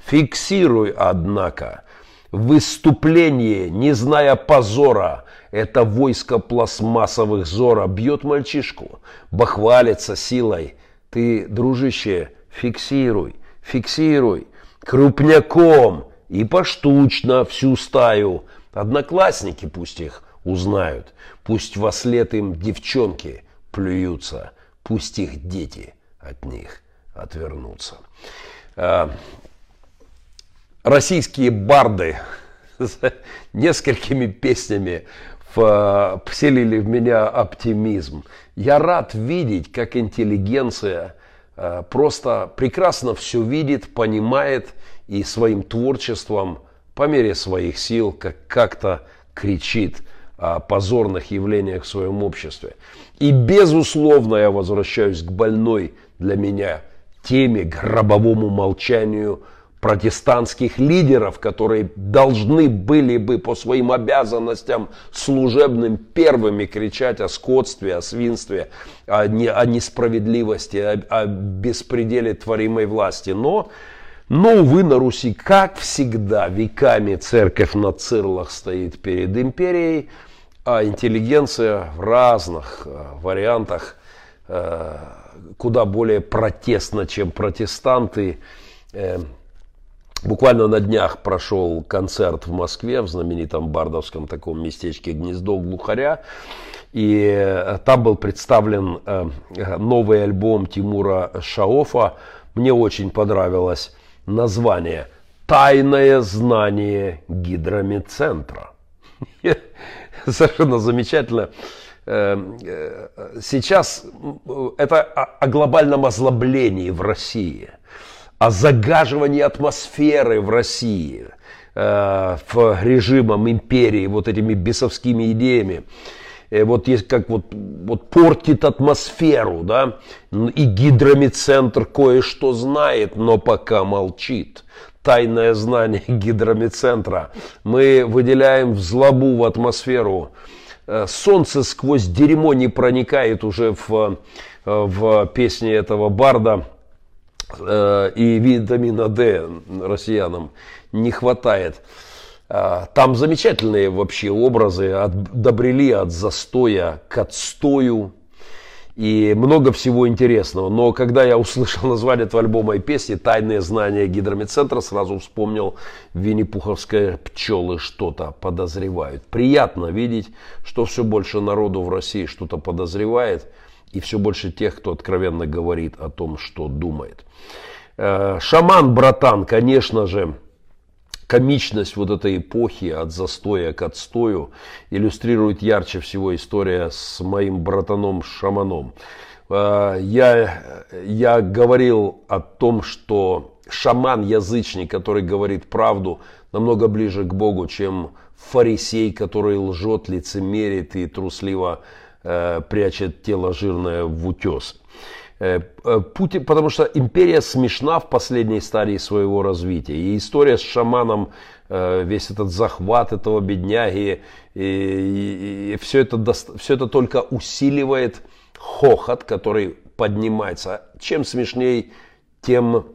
[0.07, 1.83] Фиксируй, однако.
[2.31, 5.25] Выступление, не зная позора.
[5.51, 9.01] Это войско пластмассовых зора бьет мальчишку.
[9.33, 10.77] Бахвалится силой.
[11.11, 14.47] Ты, дружище, фиксируй, фиксируй.
[14.79, 18.45] Крупняком и поштучно всю стаю.
[18.73, 21.13] Одноклассники пусть их узнают,
[21.45, 26.83] пусть во след им девчонки плюются, пусть их дети от них
[27.15, 27.99] отвернутся.
[28.77, 29.11] А,
[30.83, 32.17] российские барды
[32.79, 32.99] с
[33.53, 35.05] несколькими песнями
[35.55, 38.25] вселили в меня оптимизм.
[38.57, 41.15] Я рад видеть, как интеллигенция
[41.57, 44.73] а, просто прекрасно все видит, понимает
[45.13, 46.61] и своим творчеством
[46.95, 49.03] по мере своих сил как- как-то
[49.35, 49.99] кричит
[50.39, 52.77] о позорных явлениях в своем обществе.
[53.19, 56.81] И безусловно я возвращаюсь к больной для меня
[57.23, 59.43] теме, гробовому молчанию
[59.83, 68.01] протестантских лидеров, которые должны были бы по своим обязанностям служебным первыми кричать о скотстве, о
[68.01, 68.71] свинстве,
[69.07, 73.31] о, не, о несправедливости, о, о беспределе творимой власти.
[73.31, 73.71] Но
[74.33, 80.09] но, увы, на Руси, как всегда, веками церковь на цирлах стоит перед империей,
[80.65, 83.97] а интеллигенция в разных э, вариантах
[84.49, 84.97] э,
[85.59, 88.39] куда более протестна, чем протестанты.
[88.95, 89.19] Э,
[90.23, 96.23] буквально на днях прошел концерт в Москве, в знаменитом бардовском таком местечке «Гнездо глухаря».
[96.95, 99.01] И там был представлен
[99.79, 102.15] новый альбом Тимура Шаофа.
[102.55, 103.93] Мне очень понравилось
[104.27, 105.09] название
[105.47, 108.71] «Тайное знание гидромедцентра».
[110.27, 111.51] Совершенно замечательно.
[112.05, 114.05] Э, э, сейчас
[114.77, 117.71] это о глобальном озлоблении в России,
[118.39, 121.27] о загаживании атмосферы в России,
[121.75, 125.85] э, в режимом империи, вот этими бесовскими идеями.
[126.53, 129.97] Э, вот есть как вот, вот портит атмосферу, да,
[130.31, 134.65] и гидромедцентр кое-что знает, но пока молчит.
[135.03, 137.31] Тайное знание гидромедцентра.
[137.65, 140.33] Мы выделяем в злобу в атмосферу.
[140.87, 144.19] Э, солнце сквозь дерьмо не проникает уже в,
[144.67, 146.67] э, в песне этого барда.
[147.59, 149.47] И витамина D
[149.83, 150.53] россиянам
[150.91, 151.83] не хватает.
[152.55, 158.13] А, там замечательные вообще образы от, добрели от застоя к отстою.
[158.95, 160.69] и много всего интересного.
[160.69, 165.77] Но когда я услышал название этого альбома и песни «Тайные знания гидромедцентра», сразу вспомнил
[166.13, 169.23] Винни-Пуховское «Пчелы что-то подозревают».
[169.23, 170.29] Приятно видеть,
[170.63, 173.51] что все больше народу в России что-то подозревает,
[173.93, 177.25] и все больше тех, кто откровенно говорит о том, что думает.
[177.97, 180.35] Э, Шаман, братан, конечно же,
[181.33, 184.51] комичность вот этой эпохи от застоя к отстою
[184.91, 188.93] иллюстрирует ярче всего история с моим братаном-шаманом.
[189.49, 196.21] А, я, я говорил о том, что шаман-язычник, который говорит правду,
[196.53, 201.81] намного ближе к Богу, чем фарисей, который лжет, лицемерит и трусливо
[202.25, 204.79] э, прячет тело жирное в утес.
[205.43, 209.97] Э, э, Путин, потому что империя смешна в последней стадии своего развития.
[209.97, 211.33] И история с шаманом,
[211.69, 214.23] э, весь этот захват этого бедняги,
[214.55, 218.23] и, и, и все, это, все это только усиливает
[218.57, 220.83] хохот, который поднимается.
[221.01, 221.93] Чем смешней,
[222.41, 222.87] тем,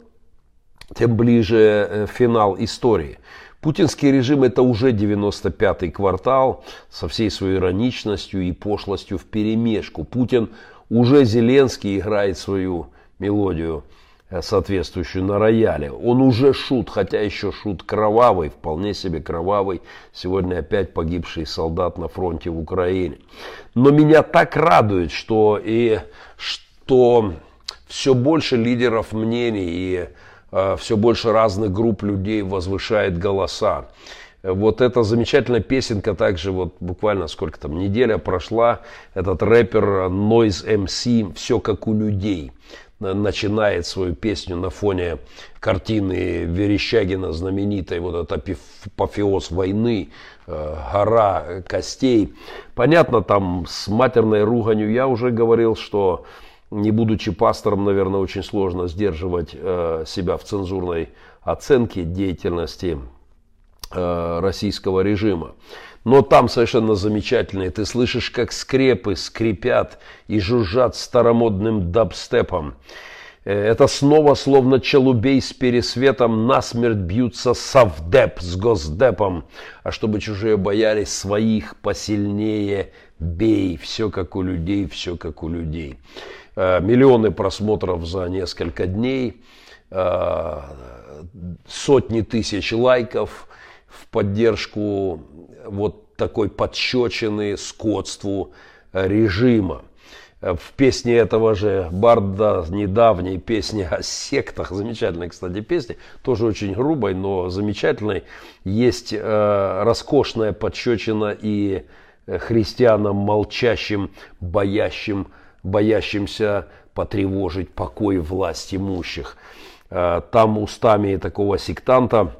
[0.95, 3.19] тем ближе финал истории.
[3.59, 10.05] Путинский режим это уже 95-й квартал со всей своей ироничностью и пошлостью в перемешку.
[10.05, 10.51] Путин
[10.89, 12.87] уже Зеленский играет свою
[13.19, 13.83] мелодию
[14.29, 15.91] э, соответствующую на рояле.
[15.91, 19.81] Он уже шут, хотя еще шут кровавый, вполне себе кровавый.
[20.13, 23.17] Сегодня опять погибший солдат на фронте в Украине.
[23.75, 25.99] Но меня так радует, что и
[26.37, 27.33] что
[27.87, 30.09] все больше лидеров мнений и
[30.51, 33.89] э, все больше разных групп людей возвышает голоса.
[34.53, 38.79] Вот эта замечательная песенка также вот буквально сколько там, неделя прошла,
[39.13, 42.53] этот рэпер Noise MC «Все как у людей»
[42.99, 45.17] начинает свою песню на фоне
[45.59, 50.09] картины Верещагина знаменитой, вот этот апофеоз войны,
[50.47, 52.33] э, гора костей.
[52.73, 56.25] Понятно, там с матерной руганью я уже говорил, что
[56.71, 61.09] не будучи пастором, наверное, очень сложно сдерживать э, себя в цензурной
[61.41, 62.97] оценке деятельности
[63.91, 65.55] российского режима.
[66.07, 67.69] Но там совершенно замечательные.
[67.69, 72.75] Ты слышишь, как скрепы скрипят и жужжат старомодным дабстепом.
[73.43, 79.43] Э, это снова словно челубей с пересветом насмерть бьются совдеп с госдепом.
[79.83, 83.75] А чтобы чужие боялись своих посильнее, бей.
[83.75, 85.99] Все как у людей, все как у людей.
[86.55, 89.43] Э, миллионы просмотров за несколько дней,
[91.67, 93.49] сотни тысяч лайков–
[94.11, 95.21] поддержку
[95.65, 98.51] вот такой подщечины скотству
[98.93, 99.83] режима.
[100.39, 107.15] В песне этого же Барда, недавней песни о сектах, замечательной, кстати, песни, тоже очень грубой,
[107.15, 108.23] но замечательной,
[108.63, 111.85] есть э, роскошная подщечина и
[112.27, 115.27] христианам молчащим, боящим,
[115.63, 119.37] боящимся потревожить покой власть имущих.
[119.89, 122.35] Э, там устами такого сектанта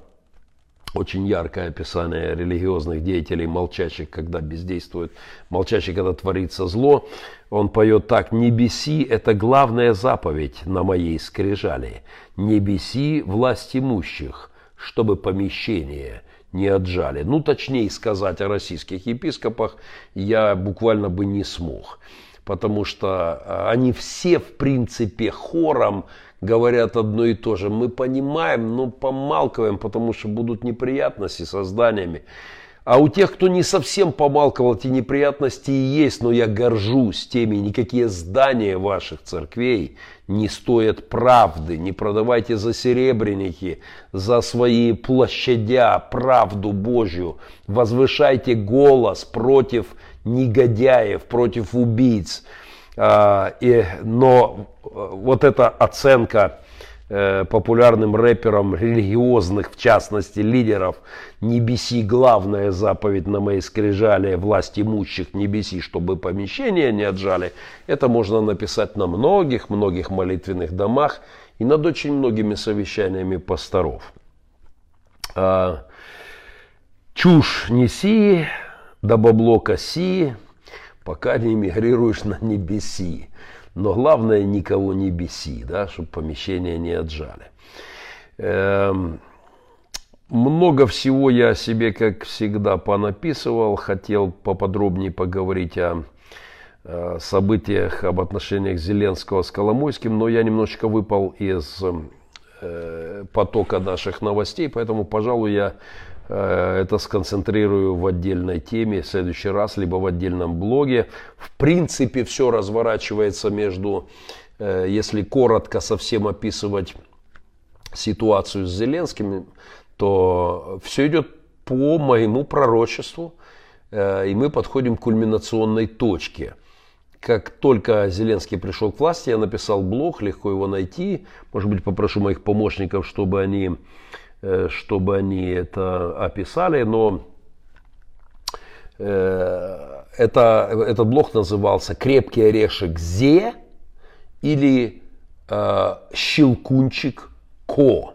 [0.97, 5.11] очень яркое описание религиозных деятелей, молчащих, когда бездействуют,
[5.49, 7.07] молчащих, когда творится зло.
[7.49, 12.01] Он поет так, «Не беси– это главная заповедь на моей скрижали.
[12.35, 17.23] Не беси власть имущих, чтобы помещение не отжали».
[17.23, 19.77] Ну, точнее сказать о российских епископах
[20.15, 21.99] я буквально бы не смог,
[22.43, 26.05] потому что а, они все, в принципе, хором–
[26.41, 27.69] говорят одно и то же.
[27.69, 32.23] Мы понимаем, но помалкиваем, потому что будут неприятности со зданиями.
[32.88, 37.57] А у тех, кто не совсем помалковал, эти неприятности и есть, но я горжусь теми,
[37.57, 39.97] никакие здания ваших церквей
[40.29, 41.77] не стоят правды.
[41.77, 43.81] Не продавайте за серебряники,
[44.13, 47.39] за свои площадя правду Божью.
[47.67, 49.88] Возвышайте голос против
[50.23, 52.45] негодяев, против убийц.
[52.95, 53.53] А,
[54.01, 54.67] но
[54.97, 56.59] вот эта оценка
[57.09, 60.97] э, популярным рэперам религиозных, в частности, лидеров
[61.41, 67.53] «Не беси, главная заповедь на моей скрижале, власть имущих не беси, чтобы помещения не отжали»,
[67.85, 71.21] это можно написать на многих-многих молитвенных домах
[71.59, 74.13] и над очень многими совещаниями пасторов.
[75.35, 75.85] А,
[77.13, 78.45] чушь неси,
[79.01, 80.33] да бабло коси,
[81.03, 83.29] пока не эмигрируешь на небеси.
[83.78, 87.51] Но главное, никого не беси, да, чтобы помещение не отжали.
[88.39, 89.19] Эм,
[90.30, 93.75] много всего я себе, как всегда, понаписывал.
[93.75, 96.05] Хотел поподробнее поговорить о
[96.86, 101.80] э, событиях, об отношениях Зеленского с Коломойским, но я немножечко выпал из
[102.61, 105.73] э, потока наших новостей, поэтому, пожалуй, я
[106.34, 111.07] это сконцентрирую в отдельной теме в следующий раз, либо в отдельном блоге.
[111.38, 114.09] В принципе, все разворачивается между,
[114.59, 116.95] э, если коротко совсем описывать
[117.93, 119.45] ситуацию с Зеленским,
[119.95, 121.28] то все идет
[121.63, 123.36] по моему пророчеству,
[123.91, 126.55] э, и мы подходим к кульминационной точке.
[127.21, 131.25] Как только Зеленский пришел к власти, я написал блог, легко его найти.
[131.51, 134.26] Может быть, попрошу моих помощников, чтобы они Э,
[134.69, 137.27] чтобы они это описали, но
[138.97, 143.53] э, это, этот блок назывался «Крепкий орешек Зе»
[144.41, 145.01] или
[145.49, 147.29] э, «Щелкунчик
[147.65, 148.13] Ко».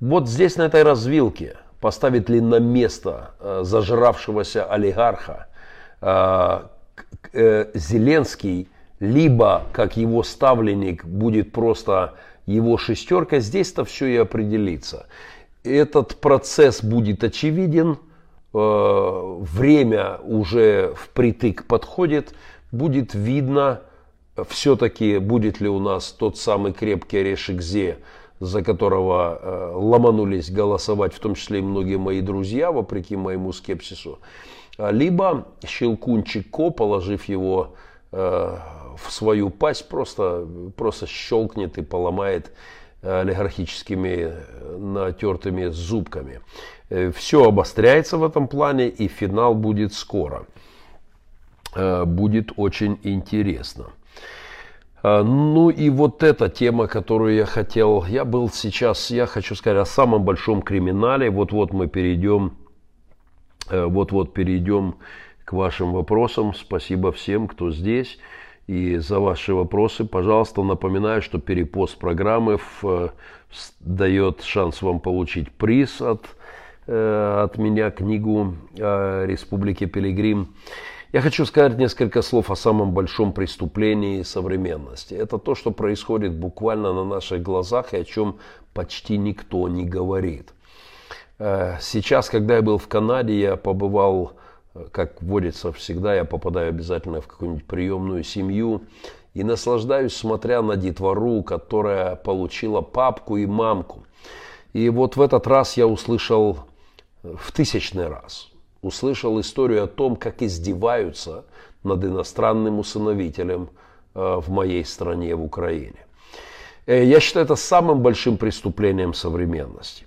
[0.00, 3.30] Вот здесь, на этой развилке, поставит ли на место
[3.62, 5.46] зажравшегося олигарха
[7.32, 8.68] Зеленский,
[9.00, 12.14] либо, как его ставленник, будет просто
[12.46, 15.06] его шестерка, здесь-то все и определится.
[15.66, 17.98] Этот процесс будет очевиден,
[18.54, 22.34] э, время уже впритык подходит,
[22.70, 23.82] будет видно,
[24.48, 27.98] все-таки будет ли у нас тот самый крепкий орешек Зе,
[28.38, 34.20] за которого э, ломанулись голосовать, в том числе и многие мои друзья, вопреки моему скепсису,
[34.78, 37.74] либо Щелкунчик Ко, положив его
[38.12, 38.56] э,
[38.96, 40.46] в свою пасть просто,
[40.76, 42.52] просто щелкнет и поломает
[43.06, 44.32] олигархическими
[44.78, 46.40] натертыми зубками.
[46.90, 50.46] Э, Все обостряется в этом плане, и финал будет скоро.
[51.74, 53.86] Э, будет очень интересно.
[55.02, 59.78] Э, ну и вот эта тема, которую я хотел, я был сейчас, я хочу сказать
[59.78, 61.30] о самом большом криминале.
[61.30, 62.56] Вот-вот мы перейдем,
[63.70, 64.96] вот-вот перейдем
[65.44, 66.54] к вашим вопросам.
[66.54, 68.18] Спасибо всем, кто здесь
[68.66, 70.04] и за ваши вопросы.
[70.04, 73.08] Пожалуйста, напоминаю, что перепост программы в, э,
[73.80, 76.26] дает шанс вам получить приз от,
[76.86, 80.54] э, от меня, книгу о Республике Пилигрим.
[81.12, 85.14] Я хочу сказать несколько слов о самом большом преступлении современности.
[85.14, 88.36] Это то, что происходит буквально на наших глазах и о чем
[88.74, 90.52] почти никто не говорит.
[91.38, 94.32] Э, сейчас, когда я был в Канаде, я побывал
[94.92, 98.82] как водится всегда, я попадаю обязательно в какую-нибудь приемную семью
[99.34, 104.04] и наслаждаюсь, смотря на детвору, которая получила папку и мамку.
[104.72, 106.58] И вот в этот раз я услышал
[107.22, 108.48] в тысячный раз,
[108.82, 111.44] услышал историю о том, как издеваются
[111.82, 113.68] над иностранным усыновителем
[114.14, 116.06] э, в моей стране, в Украине.
[116.86, 120.06] Э, я считаю это самым большим преступлением современности.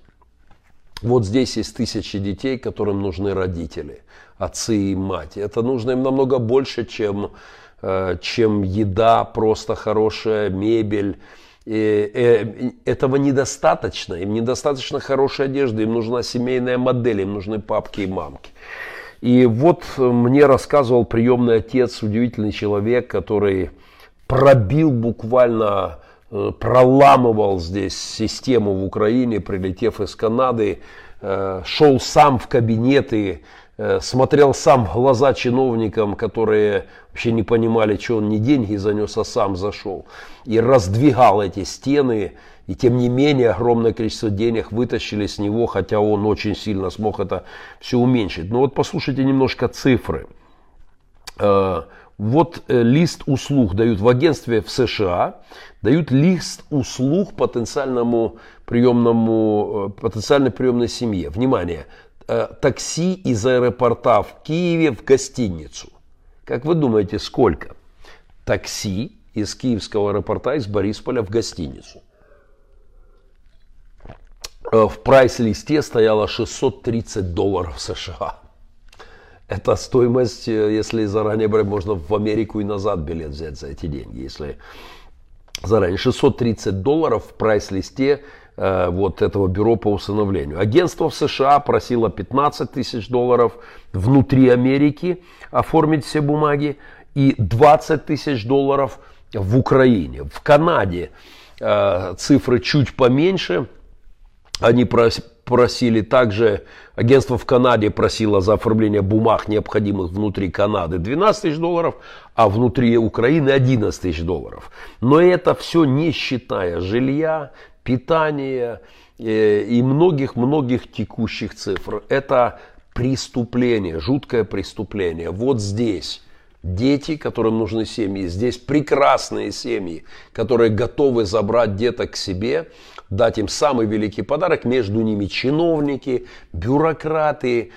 [1.02, 4.02] Вот здесь есть тысячи детей, которым нужны родители,
[4.40, 5.38] отцы и мать.
[5.38, 7.32] Это нужно им намного больше, чем,
[7.84, 11.20] э, чем еда, просто хорошая мебель.
[11.66, 14.16] И, э, этого недостаточно.
[14.16, 18.50] Им недостаточно хорошей одежды, им нужна семейная модель, им нужны папки и мамки.
[19.22, 23.70] И вот мне рассказывал приемный отец, удивительный человек, который
[24.26, 26.00] пробил буквально
[26.32, 30.80] Э, проламывал здесь систему в Украине, прилетев из Канады,
[31.66, 33.42] шел сам в кабинеты,
[34.02, 39.56] смотрел сам глаза чиновникам, которые вообще не понимали, что он не деньги занес, а сам
[39.56, 40.06] зашел.
[40.46, 42.34] И раздвигал эти стены,
[42.68, 47.20] и тем не менее огромное количество денег вытащили с него, хотя он очень сильно смог
[47.20, 47.46] это
[47.80, 48.52] все уменьшить.
[48.52, 50.28] Но вот послушайте немножко цифры.
[52.20, 55.40] Вот лист услуг дают в агентстве в США
[55.82, 61.30] дают лист услуг потенциальному приемному, э, потенциальной приемной семье.
[61.30, 61.86] Внимание,
[62.30, 65.90] э, такси из аэропорта в Киеве в гостиницу.
[66.46, 67.76] Как вы думаете, сколько?
[68.46, 72.02] Такси из киевского аэропорта из Борисполя в гостиницу.
[74.72, 78.40] В прайс-листе стояло 630 долларов США.
[79.48, 84.20] Это стоимость, если заранее брать, можно в Америку и назад билет взять за эти деньги,
[84.20, 84.60] если
[85.64, 88.24] заранее 630 долларов в прайс-листе
[88.90, 90.60] вот этого бюро по усыновлению.
[90.60, 93.54] Агентство в США просило 15 тысяч долларов
[93.94, 96.78] внутри Америки оформить все бумаги
[97.16, 99.00] и 20 тысяч долларов
[99.34, 100.24] в Украине.
[100.24, 101.12] В Канаде
[101.60, 103.68] э, цифры чуть поменьше.
[104.60, 111.58] Они просили также, агентство в Канаде просило за оформление бумаг, необходимых внутри Канады, 12 тысяч
[111.58, 111.96] долларов,
[112.36, 114.70] а внутри Украины 11 тысяч долларов.
[115.00, 117.52] Но это все не считая жилья,
[117.90, 118.82] питания
[119.18, 122.04] э, и многих-многих текущих цифр.
[122.08, 122.60] Это
[122.94, 125.32] преступление, жуткое преступление.
[125.32, 126.22] Вот здесь
[126.62, 128.28] дети, которым нужны семьи.
[128.28, 132.68] Здесь прекрасные семьи, которые готовы забрать деток к себе,
[133.10, 134.66] дать им самый великий подарок.
[134.66, 137.72] Между ними чиновники, бюрократы,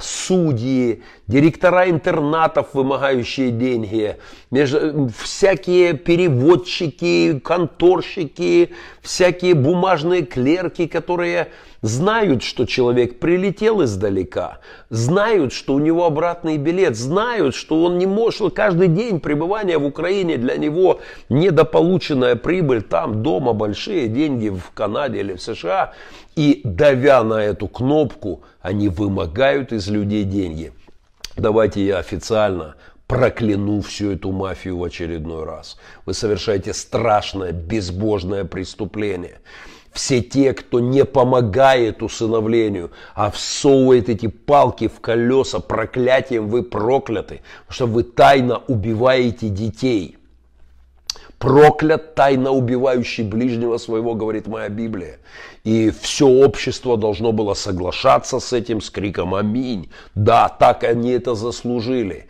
[0.00, 4.16] судьи, директора интернатов, вымогающие деньги,
[4.50, 8.70] между, всякие переводчики, конторщики,
[9.00, 11.48] всякие бумажные клерки, которые
[11.82, 14.58] знают, что человек прилетел издалека,
[14.90, 19.86] знают, что у него обратный билет, знают, что он не может, каждый день пребывания в
[19.86, 25.94] Украине для него недополученная прибыль, там дома большие деньги в Канаде или в США,
[26.36, 30.72] и давя на эту кнопку, они вымогают из людей деньги.
[31.36, 32.76] Давайте я официально
[33.06, 35.78] прокляну всю эту мафию в очередной раз.
[36.06, 39.40] Вы совершаете страшное, безбожное преступление
[39.92, 47.42] все те, кто не помогает усыновлению, а всовывает эти палки в колеса, проклятием вы прокляты,
[47.66, 50.16] потому что вы тайно убиваете детей.
[51.40, 55.20] Проклят тайно убивающий ближнего своего, говорит моя Библия.
[55.64, 59.88] И все общество должно было соглашаться с этим с криком «Аминь».
[60.14, 62.26] Да, так они это заслужили.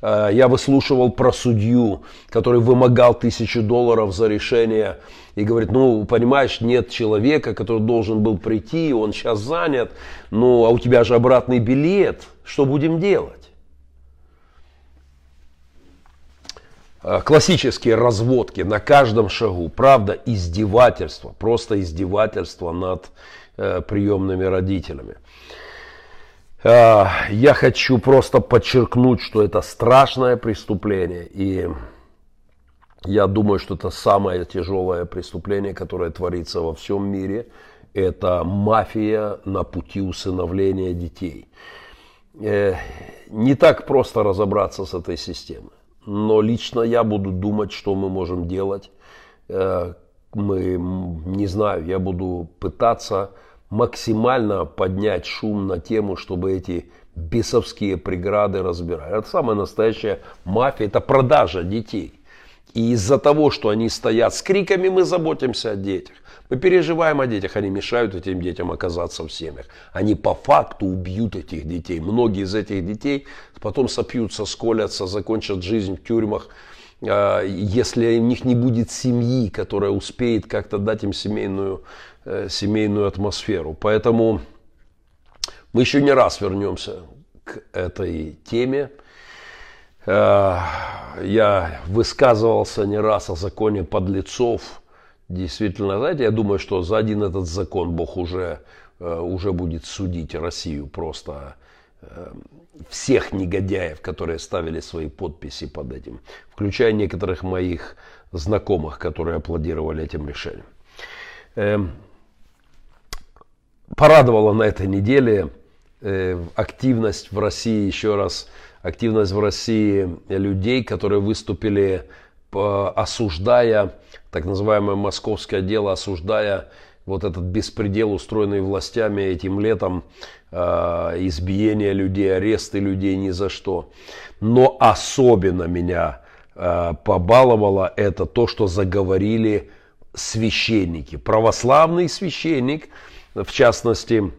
[0.00, 4.96] Э, я выслушивал про судью, который вымогал тысячу долларов за решение
[5.34, 9.92] и говорит, ну, понимаешь, нет человека, который должен был прийти, он сейчас занят,
[10.30, 13.44] ну, а у тебя же обратный билет, что будем делать?
[16.54, 16.93] Э,
[17.24, 23.10] классические разводки на каждом шагу, правда, издевательство, просто издевательство над
[23.56, 25.16] э, приемными родителями.
[26.62, 31.26] Э, я хочу просто подчеркнуть, что это страшное преступление.
[31.26, 31.68] И
[33.04, 37.48] я думаю, что это самое тяжелое преступление, которое творится во всем мире.
[37.92, 41.48] Это мафия на пути усыновления детей.
[42.40, 42.76] Э,
[43.28, 45.73] не так просто разобраться с этой системой.
[46.06, 48.90] Но лично я буду думать, что мы можем делать.
[49.48, 49.94] Э,
[50.34, 50.76] мы,
[51.26, 53.30] не знаю, я буду пытаться
[53.70, 59.18] максимально поднять шум на тему, чтобы эти бесовские преграды разбирали.
[59.18, 62.20] Это самая настоящая мафия, это продажа детей.
[62.74, 66.16] И из-за того, что они стоят с криками «мы заботимся о детях»,
[66.54, 69.66] мы переживаем о детях, они мешают этим детям оказаться в семьях.
[69.92, 72.00] Они по факту убьют этих детей.
[72.00, 73.26] Многие из этих детей
[73.60, 76.48] потом сопьются, сколятся, закончат жизнь в тюрьмах,
[77.02, 81.82] а, если у них не будет семьи, которая успеет как-то дать им семейную
[82.26, 83.76] Э, семейную атмосферу.
[83.78, 84.40] Поэтому
[85.74, 87.02] мы еще не раз вернемся
[87.44, 88.90] к этой теме.
[90.06, 90.56] Э,
[91.22, 94.80] я высказывался не раз о законе подлецов.
[95.28, 98.60] Действительно, знаете, я думаю, что за один этот закон Бог уже,
[99.00, 101.56] э, уже будет судить Россию просто
[102.88, 106.20] всех негодяев, которые ставили свои подписи под этим,
[106.50, 107.96] включая некоторых моих
[108.32, 110.66] знакомых, которые аплодировали этим решением.
[111.54, 111.92] Эм,
[113.96, 115.50] порадовала на этой неделе
[116.00, 118.48] э, активность в России, еще раз,
[118.82, 122.08] активность в России людей, которые выступили,
[122.54, 123.94] осуждая
[124.30, 126.68] так называемое московское дело, осуждая
[127.06, 130.04] вот этот беспредел, устроенный властями этим летом,
[130.50, 130.56] э,
[131.20, 133.90] избиение людей, аресты людей ни за что.
[134.40, 136.22] Но особенно меня
[136.54, 139.70] э, побаловало это то, что заговорили
[140.14, 141.16] священники.
[141.16, 142.88] Православный священник–
[143.34, 144.32] в частности,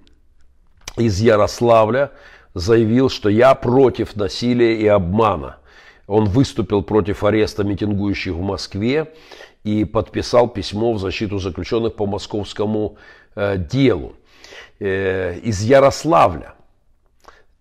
[0.95, 2.11] из Ярославля,
[2.53, 5.57] заявил, что я против насилия и обмана.
[6.08, 9.14] Он выступил против ареста митингующих в Москве
[9.64, 12.97] и подписал письмо в защиту заключенных по московскому
[13.36, 14.14] э, делу
[14.80, 16.53] э, из Ярославля.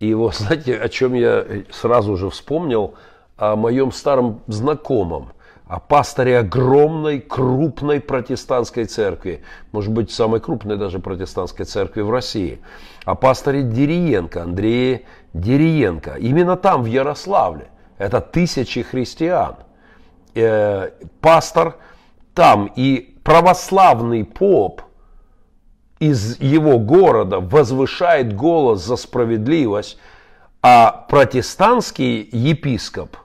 [0.01, 2.95] И вот знаете, о чем я сразу же вспомнил?
[3.37, 5.33] О моем старом знакомом–
[5.67, 9.43] о пасторе огромной, крупной протестантской церкви,
[9.73, 12.61] может быть, самой крупной даже протестантской церкви в России,
[13.05, 16.17] о пасторе Дериенко, Андрее Дериенко.
[16.17, 17.69] Именно там, в Ярославле,
[18.05, 19.57] это тысячи христиан.
[20.35, 20.91] Э,
[21.21, 21.77] пастор
[22.35, 24.83] там и православный поп
[26.01, 29.99] из его города возвышает голос за справедливость,
[30.63, 33.17] а протестантский епископ–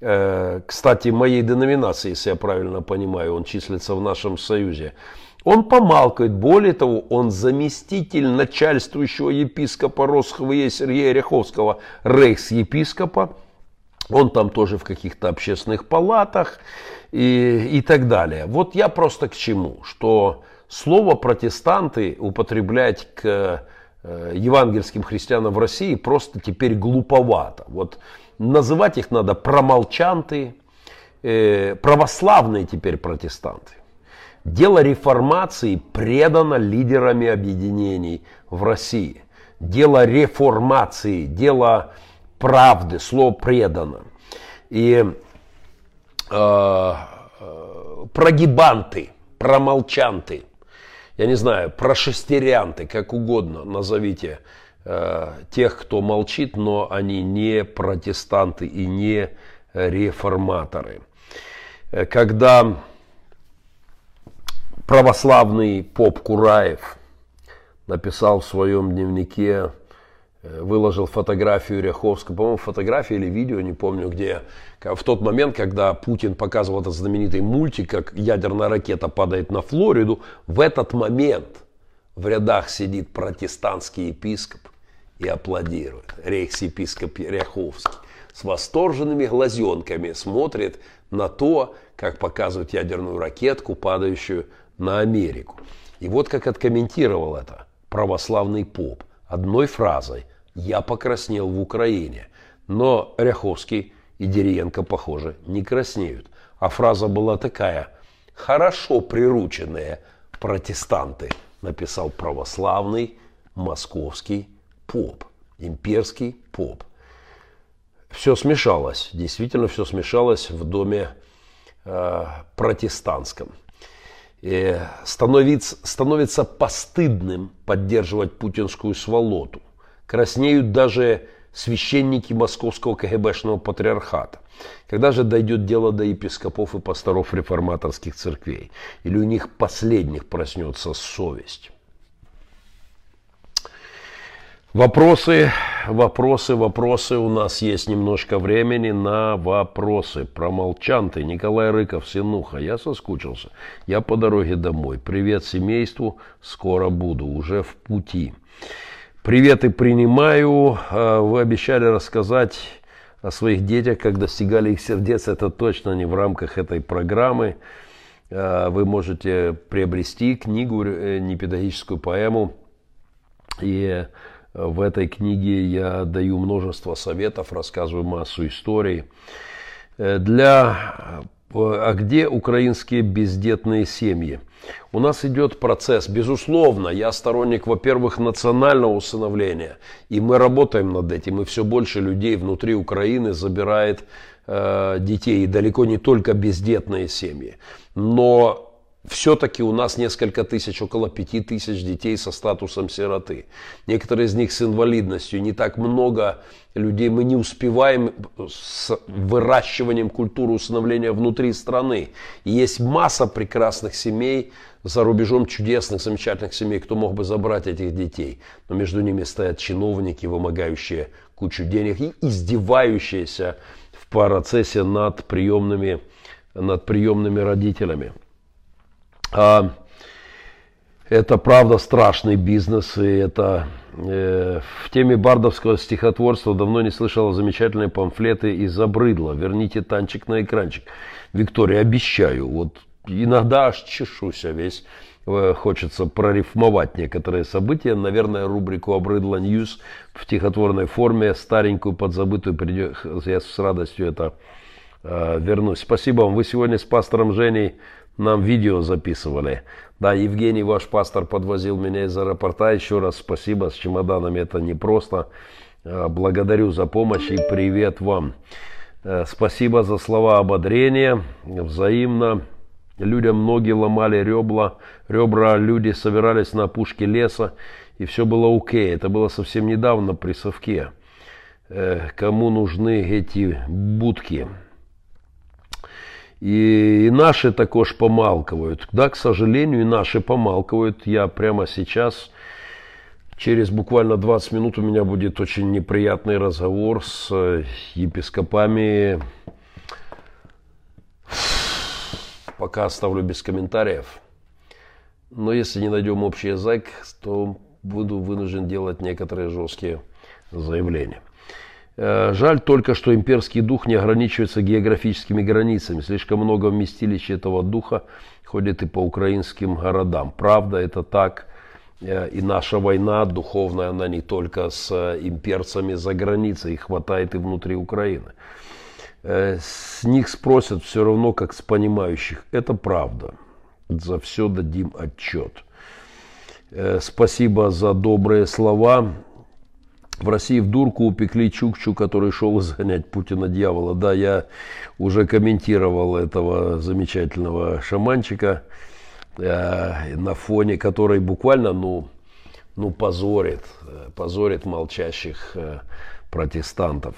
[0.00, 4.94] Э, кстати, моей деноминации, если я правильно понимаю, он числится в нашем союзе,
[5.44, 13.34] он помалкивает, более того, он заместитель начальствующего епископа Росхве Сергея Ряховского, рейхс-епископа,
[14.10, 16.60] он там тоже в каких-то общественных палатах
[17.12, 18.46] и, и так далее.
[18.46, 23.64] Вот я просто к чему, что слово протестанты употреблять к
[24.02, 27.64] э, евангельским христианам в России просто теперь глуповато.
[27.68, 27.98] Вот
[28.38, 30.54] называть их надо промолчанты,
[31.22, 33.74] э, православные теперь протестанты.
[34.44, 39.22] Дело реформации предано лидерами объединений в России.
[39.60, 41.92] Дело реформации, дело
[42.40, 44.00] правды, слово предано.
[44.70, 45.04] И
[46.30, 46.94] э,
[47.40, 50.42] э, прогибанты, промолчанты,
[51.16, 54.40] я не знаю, прошестерянты, как угодно назовите
[54.84, 59.30] э, тех, кто молчит, но они не протестанты и не
[59.74, 61.02] реформаторы.
[61.92, 62.78] Э, когда
[64.86, 66.96] православный поп Кураев
[67.86, 69.72] написал в своем дневнике,
[70.42, 74.42] выложил фотографию Ряховского, по-моему, фотографию или видео, не помню где,
[74.80, 80.20] в тот момент, когда Путин показывал этот знаменитый мультик, как ядерная ракета падает на Флориду,
[80.46, 81.64] в этот момент
[82.16, 84.60] в рядах сидит протестантский епископ
[85.18, 86.14] и аплодирует.
[86.24, 87.98] Рейхс-епископ Ряховский
[88.32, 90.78] с восторженными глазенками смотрит
[91.10, 94.46] на то, как показывают ядерную ракетку, падающую
[94.78, 95.60] на Америку.
[95.98, 100.24] И вот как откомментировал это православный поп одной фразой
[100.54, 102.28] «Я покраснел в Украине».
[102.66, 106.28] Но Ряховский и Дериенко, похоже, не краснеют.
[106.58, 107.88] А фраза была такая
[108.34, 110.00] «Хорошо прирученные
[110.38, 111.30] протестанты»,
[111.62, 113.18] написал православный
[113.54, 114.48] московский
[114.86, 115.24] поп,
[115.58, 116.84] имперский поп
[118.10, 121.10] все смешалось, действительно все смешалось в доме
[121.84, 122.24] э,
[122.56, 123.50] протестантском.
[124.42, 129.62] И становится, становится постыдным поддерживать путинскую сволоту.
[130.10, 134.40] Краснеют даже священники московского КГБшного патриархата.
[134.88, 138.72] Когда же дойдет дело до епископов и пасторов реформаторских церквей?
[139.04, 141.70] Или у них последних проснется совесть?
[144.72, 145.52] Вопросы,
[145.86, 147.16] вопросы, вопросы.
[147.16, 150.24] У нас есть немножко времени на вопросы.
[150.24, 151.22] Промолчанты.
[151.22, 152.58] Николай Рыков, Синуха.
[152.58, 153.50] Я соскучился.
[153.86, 154.98] Я по дороге домой.
[154.98, 156.18] Привет семейству.
[156.40, 157.28] Скоро буду.
[157.28, 158.34] Уже в пути.
[159.22, 160.78] Приветы принимаю.
[160.90, 162.58] А, вы обещали рассказать
[163.20, 165.28] о своих детях, как достигали их сердец.
[165.28, 167.56] Это точно не в рамках этой программы.
[168.30, 172.56] А, вы можете приобрести книгу, э, непедагогическую поэму.
[173.60, 174.06] И
[174.54, 179.04] в этой книге я даю множество советов, рассказываю массу историй.
[179.98, 184.40] Э, для а где украинские бездетные семьи?
[184.92, 191.40] У нас идет процесс, безусловно, я сторонник, во-первых, национального усыновления, и мы работаем над этим,
[191.40, 194.04] и все больше людей внутри Украины забирает
[194.46, 197.56] э, детей, и далеко не только бездетные семьи.
[197.94, 198.69] Но
[199.08, 203.46] все-таки у нас несколько тысяч, около пяти тысяч детей со статусом сироты.
[203.86, 205.40] Некоторые из них с инвалидностью.
[205.40, 206.42] Не так много
[206.74, 207.08] людей.
[207.08, 212.10] Мы не успеваем с выращиванием культуры усыновления внутри страны.
[212.44, 214.52] И есть масса прекрасных семей
[214.84, 218.38] за рубежом, чудесных, замечательных семей, кто мог бы забрать этих детей.
[218.68, 223.56] Но между ними стоят чиновники, вымогающие кучу денег и издевающиеся
[223.92, 226.00] в процессе над приемными,
[226.52, 228.12] над приемными родителями.
[229.32, 229.70] А,
[231.08, 233.66] это правда страшный бизнес, и это
[233.96, 239.32] э, в теме бардовского стихотворства давно не слышала замечательные памфлеты из «Обрыдла».
[239.32, 240.84] Верните танчик на экранчик.
[241.32, 244.84] Виктория, обещаю, вот иногда аж чешусь, а весь
[245.26, 247.94] э, хочется прорифмовать некоторые события.
[247.94, 249.80] Наверное, рубрику «Обрыдло News»
[250.14, 254.34] в стихотворной форме, старенькую, подзабытую, придет, я с радостью это
[255.02, 255.80] э, вернусь.
[255.80, 256.34] Спасибо вам.
[256.34, 257.74] Вы сегодня с пастором Женей
[258.16, 259.62] нам видео записывали.
[259.98, 262.72] Да, Евгений, ваш пастор, подвозил меня из аэропорта.
[262.72, 263.70] Еще раз спасибо.
[263.70, 265.28] С чемоданами это непросто.
[265.84, 268.34] Э, благодарю за помощь и привет вам.
[269.04, 271.22] Э, спасибо за слова ободрения.
[271.44, 272.42] Взаимно.
[273.00, 274.76] Людям многие ломали ребла,
[275.08, 277.54] ребра, люди собирались на опушке леса,
[277.96, 278.94] и все было окей.
[278.94, 280.90] Это было совсем недавно при совке.
[281.70, 284.48] Э, кому нужны эти будки?
[286.41, 288.87] І, і наші також помалкивают.
[288.91, 291.07] Да, к сожалению, и наши помалкивают.
[291.07, 292.31] Я прямо сейчас,
[293.37, 297.63] через буквально 20 минут у меня будет очень неприятный разговор с э,
[297.95, 299.19] епископами.
[302.57, 304.05] Пока оставлю без комментариев.
[305.31, 306.85] Но если не найдем общий язык,
[307.21, 310.01] то буду вынужден делать некоторые жесткие
[310.51, 311.21] заявления.
[312.02, 316.00] Э, жаль только, что имперский дух не ограничивается географическими границами.
[316.00, 318.04] Слишком много вместилища этого духа
[318.46, 320.32] ходит и по украинским городам.
[320.34, 321.46] Правда, это так.
[322.00, 324.90] И наша война духовная, она не только с
[325.20, 328.32] имперцами за границей, их хватает и внутри Украины.
[329.22, 332.42] С них спросят все равно, как с понимающих.
[332.52, 333.34] Это правда.
[333.90, 335.52] За все дадим отчет.
[337.00, 339.12] Спасибо за добрые слова.
[340.19, 343.95] В России в дурку упекли Чукчу, который шел изгонять Путина дьявола.
[343.95, 344.45] Да, я
[344.97, 348.63] уже комментировал этого замечательного шаманчика,
[349.37, 352.07] э, на фоне которой буквально, ну,
[352.77, 355.79] ну позорит, э, позорит молчащих э,
[356.29, 357.15] протестантов.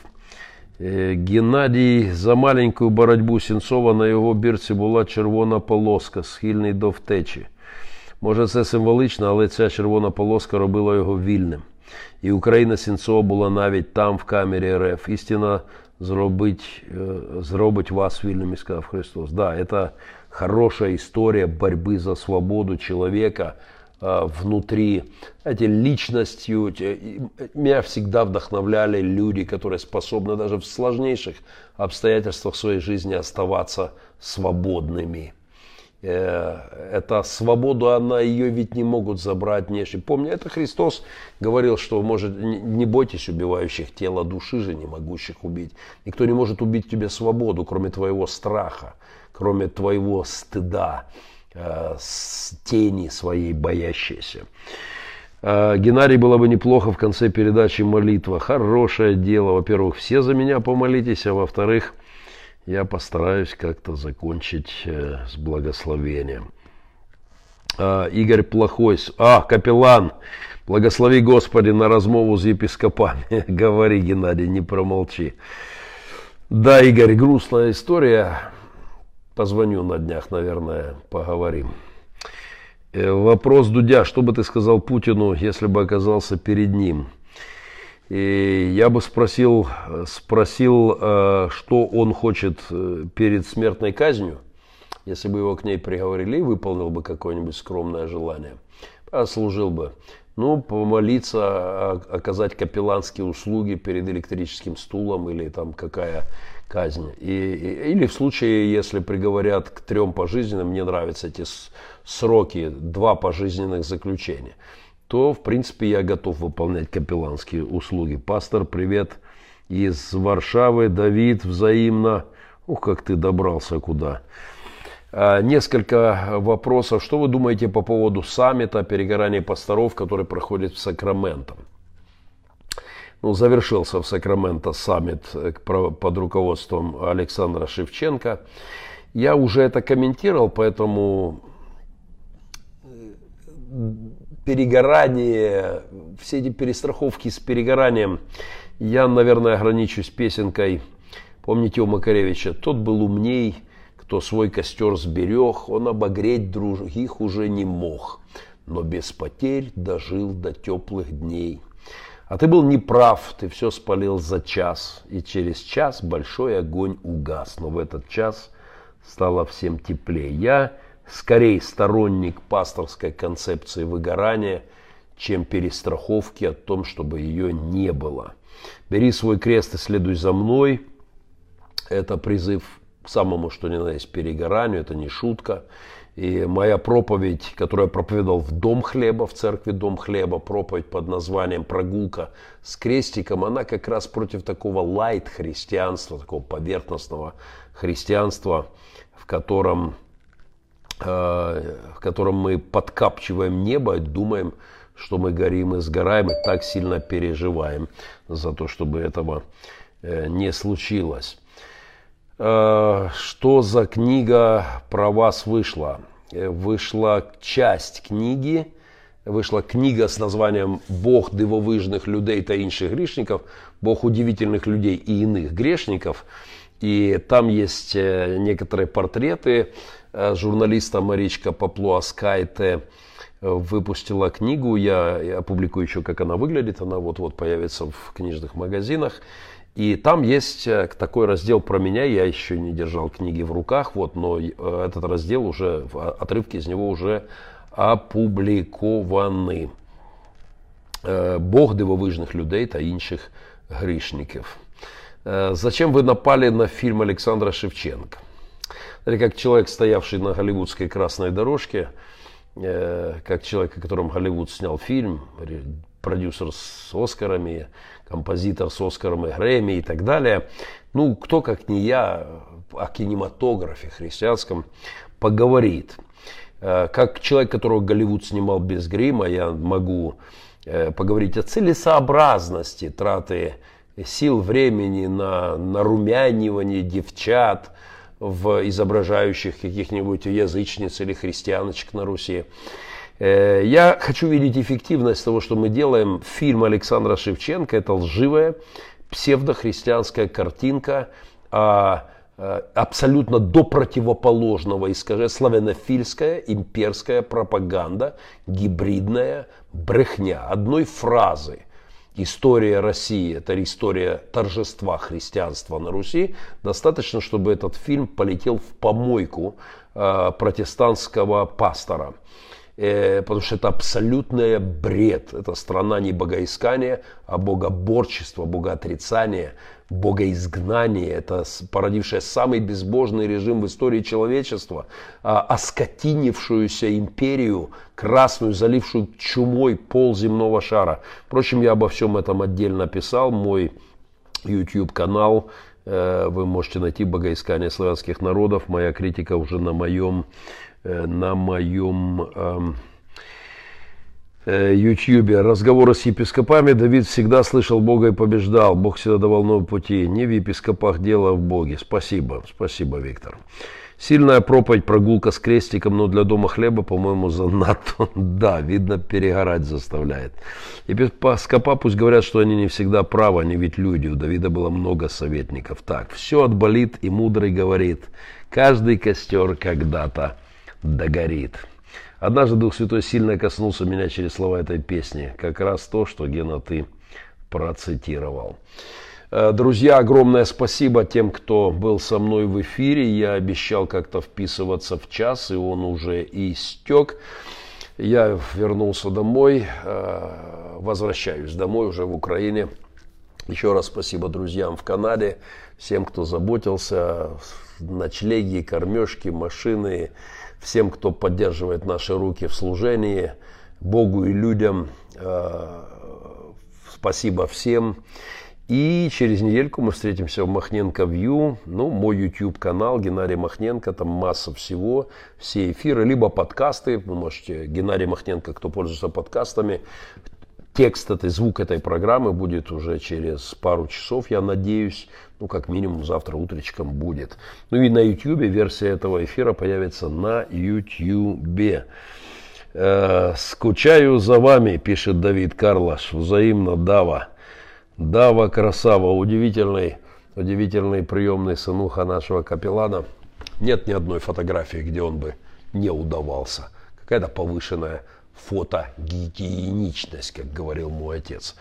[0.79, 7.45] Э, Геннадій за маленькую боротьбу Сенцова на його бірці була червона полоска, схильний до втечі.
[8.21, 11.61] Може, це символично, але ця червона полоска робила його вільним.
[12.21, 15.09] І Україна Сінцова була навіть там, в камері РФ.
[15.09, 15.61] Істина
[15.99, 16.83] зробить,
[17.39, 19.31] зробить вас вільними, сказав Христос.
[19.31, 19.89] Да, это
[20.29, 23.53] хорошая история борьбы за свободу человека
[23.99, 25.03] внутри.
[25.43, 26.73] Знаете, личностью.
[27.55, 31.35] Меня всегда вдохновляли люди, которые способны даже в сложнейших
[31.77, 35.33] обстоятельствах своей жизни оставаться свободными.
[36.02, 36.58] Э,
[36.92, 40.00] это свободу, она ее ведь не могут забрать внешне.
[40.00, 41.04] Помню, это Христос
[41.38, 45.70] говорил, что может, не бойтесь убивающих тело души же, не могущих убить.
[46.04, 48.94] Никто не может убить тебе свободу, кроме твоего страха,
[49.32, 51.06] кроме твоего стыда,
[51.54, 51.96] э,
[52.64, 54.46] тени своей боящейся.
[55.40, 58.40] Э, Геннадий было бы неплохо в конце передачи молитва.
[58.40, 59.52] Хорошее дело.
[59.52, 61.94] Во-первых, все за меня помолитесь, а во-вторых,
[62.66, 66.52] я постараюсь как-то закончить э, с благословением.
[67.78, 68.98] А, Игорь Плохой.
[69.18, 70.12] А, капеллан.
[70.66, 73.24] Благослови Господи на размову с епископами.
[73.48, 75.34] Говори, Геннадий, не промолчи.
[76.50, 78.52] Да, Игорь, грустная история.
[79.34, 81.72] Позвоню на днях, наверное, поговорим.
[82.92, 84.04] Э, вопрос Дудя.
[84.04, 87.08] Что бы ты сказал Путину, если бы оказался перед ним?
[88.12, 89.68] И я бы спросил,
[90.06, 94.40] спросил, э, что он хочет э, перед смертной казнью,
[95.06, 98.58] если бы его к ней приговорили, выполнил бы какое-нибудь скромное желание.
[99.24, 99.92] Служил бы.
[100.36, 106.24] Ну, помолиться, а, оказать капелланские услуги перед электрическим стулом или там какая
[106.68, 107.14] казнь.
[107.18, 111.44] И, или в случае, если приговорят к трем пожизненным, мне нравятся эти
[112.04, 114.54] сроки, два пожизненных заключения
[115.08, 118.16] то, в принципе, я готов выполнять капелланские услуги.
[118.16, 119.18] Пастор, привет
[119.68, 120.88] из Варшавы.
[120.88, 122.24] Давид, взаимно.
[122.66, 124.22] Ух, как ты добрался куда.
[125.12, 127.02] А, несколько вопросов.
[127.02, 131.54] Что вы думаете по поводу саммита перегорания пасторов, который проходит в Сакраменто?
[133.20, 138.40] Ну, завершился в Сакраменто саммит э, под руководством Александра Шевченко.
[139.14, 141.40] Я уже это комментировал, поэтому
[144.44, 145.82] перегорание,
[146.20, 148.20] все эти перестраховки с перегоранием,
[148.78, 150.80] я, наверное, ограничусь песенкой,
[151.42, 153.56] помните у Макаревича, тот был умней,
[153.96, 158.20] кто свой костер сберег, он обогреть других уже не мог,
[158.66, 161.60] но без потерь дожил до теплых дней.
[162.26, 167.60] А ты был неправ, ты все спалил за час, и через час большой огонь угас,
[167.60, 168.50] но в этот час
[169.06, 170.34] стало всем теплее.
[170.34, 170.72] Я
[171.08, 174.62] скорее сторонник пасторской концепции выгорания,
[175.16, 178.34] чем перестраховки о том, чтобы ее не было.
[178.90, 180.86] Бери свой крест и следуй за мной.
[181.88, 185.64] Это призыв к самому, что ни на есть, перегоранию, это не шутка.
[186.14, 191.08] И моя проповедь, которую я проповедовал в Дом хлеба, в церкви Дом хлеба, проповедь под
[191.08, 192.32] названием «Прогулка
[192.62, 197.34] с крестиком», она как раз против такого лайт-христианства, такого поверхностного
[197.72, 198.66] христианства,
[199.14, 199.94] в котором
[201.04, 204.52] в котором мы подкапчиваем небо, думаем,
[205.02, 207.88] что мы горим и сгораем, и так сильно переживаем
[208.28, 209.42] за то, чтобы этого
[210.02, 211.38] э, не случилось.
[212.38, 216.00] Э, что за книга про вас вышла?
[216.30, 218.72] Вышла часть книги,
[219.26, 223.42] вышла книга с названием «Бог дивовижных людей та інших грешников»,
[223.82, 226.24] «Бог удивительных людей и иных грешников».
[226.80, 229.72] И там есть некоторые портреты
[230.13, 232.81] Э, журналиста Маричка Паплуаскайте
[233.41, 234.75] э, выпустила книгу.
[234.75, 236.81] Я опубликую еще, как она выглядит.
[236.81, 239.21] Она вот-вот появится в книжных магазинах.
[239.75, 242.03] И там есть э, такой раздел про меня.
[242.03, 246.89] Я еще не держал книги в руках, вот, но этот раздел уже, отрывки из него
[246.89, 247.27] уже
[247.71, 249.69] опубликованы.
[251.39, 253.31] Бог дивовижних людей та інших
[253.69, 254.57] грішників.
[255.51, 258.17] Зачем вы напали на фильм Александра Шевченко?
[259.04, 261.88] Это как человек, стоявший на голливудской красной дорожке,
[262.54, 265.22] э, как человек, о котором Голливуд снял фильм,
[266.00, 267.68] продюсер с Оскарами,
[268.08, 270.46] композитор с Оскаром и Грэмми и так далее.
[270.92, 272.26] Ну, кто, как не я,
[272.72, 274.66] о кинематографе христианском
[275.18, 275.96] поговорит.
[276.60, 280.14] Э, как человек, которого Голливуд снимал без грима, я могу
[280.64, 283.54] э, поговорить о целесообразности траты
[284.04, 287.72] сил, времени на нарумянивание девчат,
[288.22, 292.44] в изображающих каких-нибудь язычниц или христианочек на Руси.
[293.18, 296.22] Э, я хочу видеть эффективность того, что мы делаем.
[296.38, 298.54] Фильм Александра Шевченко– это лживая
[299.10, 301.08] псевдохристианская картинка
[301.50, 302.08] а
[302.38, 308.16] Э, абсолютно до противоположного искажения, славянофильская имперская пропаганда,
[308.46, 310.48] гибридная брехня.
[310.48, 311.60] Одной фразы
[312.16, 319.56] история России, это история торжества христианства на Руси, достаточно, чтобы этот фильм полетел в помойку
[319.94, 322.14] э, протестантского пастора.
[322.76, 325.34] Э, потому что это абсолютный бред.
[325.34, 329.54] Это страна не богоискания, а богоборчества, богоотрицания,
[329.92, 331.12] богоизгнания.
[331.12, 334.86] Это породившее самый безбожный режим в истории человечества,
[335.22, 341.00] а, оскотинившуюся империю, красную, залившую чумой пол земного шара.
[341.26, 343.30] Впрочем, я обо всем этом отдельно писал.
[343.30, 343.72] Мой
[344.44, 345.50] YouTube-канал
[345.84, 348.68] э, вы можете найти «Богоискание славянских народов».
[348.68, 350.24] Моя критика уже на моем
[350.84, 352.76] Э, на моем эм,
[354.46, 356.72] Ютьюбе разговоры с епископами.
[356.72, 358.74] Давид всегда слышал Бога и побеждал.
[358.74, 360.08] Бог всегда давал новые пути.
[360.08, 361.78] Не в епископах, дело в Боге.
[361.78, 363.38] Спасибо, спасибо, Виктор.
[363.98, 368.08] Сильная проповедь, прогулка с крестиком, но для дома хлеба, по-моему, занадто.
[368.16, 370.32] Да, видно, перегорать заставляет.
[370.88, 374.08] Епископа пусть говорят, что они не всегда правы, они ведь люди.
[374.08, 375.82] У Давида было много советников.
[375.86, 378.06] Так, все отболит, и мудрый говорит,
[378.50, 380.36] каждый костер когда-то
[380.82, 381.54] догорит.
[382.22, 385.34] Однажды Дух Святой сильно коснулся меня через слова этой песни.
[385.36, 386.86] Как раз то, что, Гена, ты
[387.50, 388.58] процитировал.
[389.32, 393.10] Э, друзья, огромное спасибо тем, кто был со мной в эфире.
[393.10, 397.16] Я обещал как-то вписываться в час, и он уже истек.
[397.98, 402.68] Я вернулся домой, э, возвращаюсь домой уже в Украине.
[403.48, 405.38] Еще раз спасибо друзьям в Канаде,
[405.76, 407.30] всем, кто заботился,
[407.80, 410.12] ночлеги, кормежки, машины,
[410.62, 413.32] всем, кто поддерживает наши руки в служении,
[413.80, 414.88] Богу и людям.
[415.16, 415.82] Э,
[416.94, 417.96] спасибо всем.
[418.68, 424.08] И через недельку мы встретимся в Махненко Вью, ну, мой YouTube канал Геннадий Махненко, там
[424.08, 429.80] масса всего, все эфиры, либо подкасты, вы можете, Геннадий Махненко, кто пользуется подкастами,
[430.74, 435.08] текст этой, звук этой программы будет уже через пару часов, я надеюсь,
[435.42, 437.36] ну, как минимум завтра утречком будет.
[437.70, 441.82] Ну и на YouTube версия этого эфира появится на YouTube.
[442.74, 447.30] Э, «Скучаю за вами», пишет Давид Карлаш, взаимно Дава.
[447.96, 449.96] Дава Красава, удивительный,
[450.36, 453.04] удивительный приемный сынуха нашего капеллана.
[453.58, 455.34] Нет ни одной фотографии, где он бы
[455.72, 456.68] не удавался.
[457.00, 458.02] Какая-то повышенная
[458.34, 461.56] фотогигиеничность, как говорил мой отец.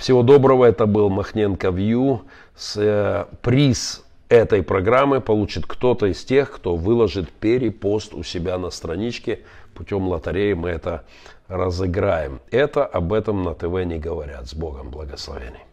[0.00, 2.22] Всего доброго, это был Махненко Вью.
[2.54, 8.70] С, э, приз этой программы получит кто-то из тех, кто выложит перепост у себя на
[8.70, 9.40] страничке.
[9.74, 11.04] Путем лотереи мы это
[11.48, 12.40] разыграем.
[12.50, 14.48] Это об этом на ТВ не говорят.
[14.48, 15.69] С Богом благословений.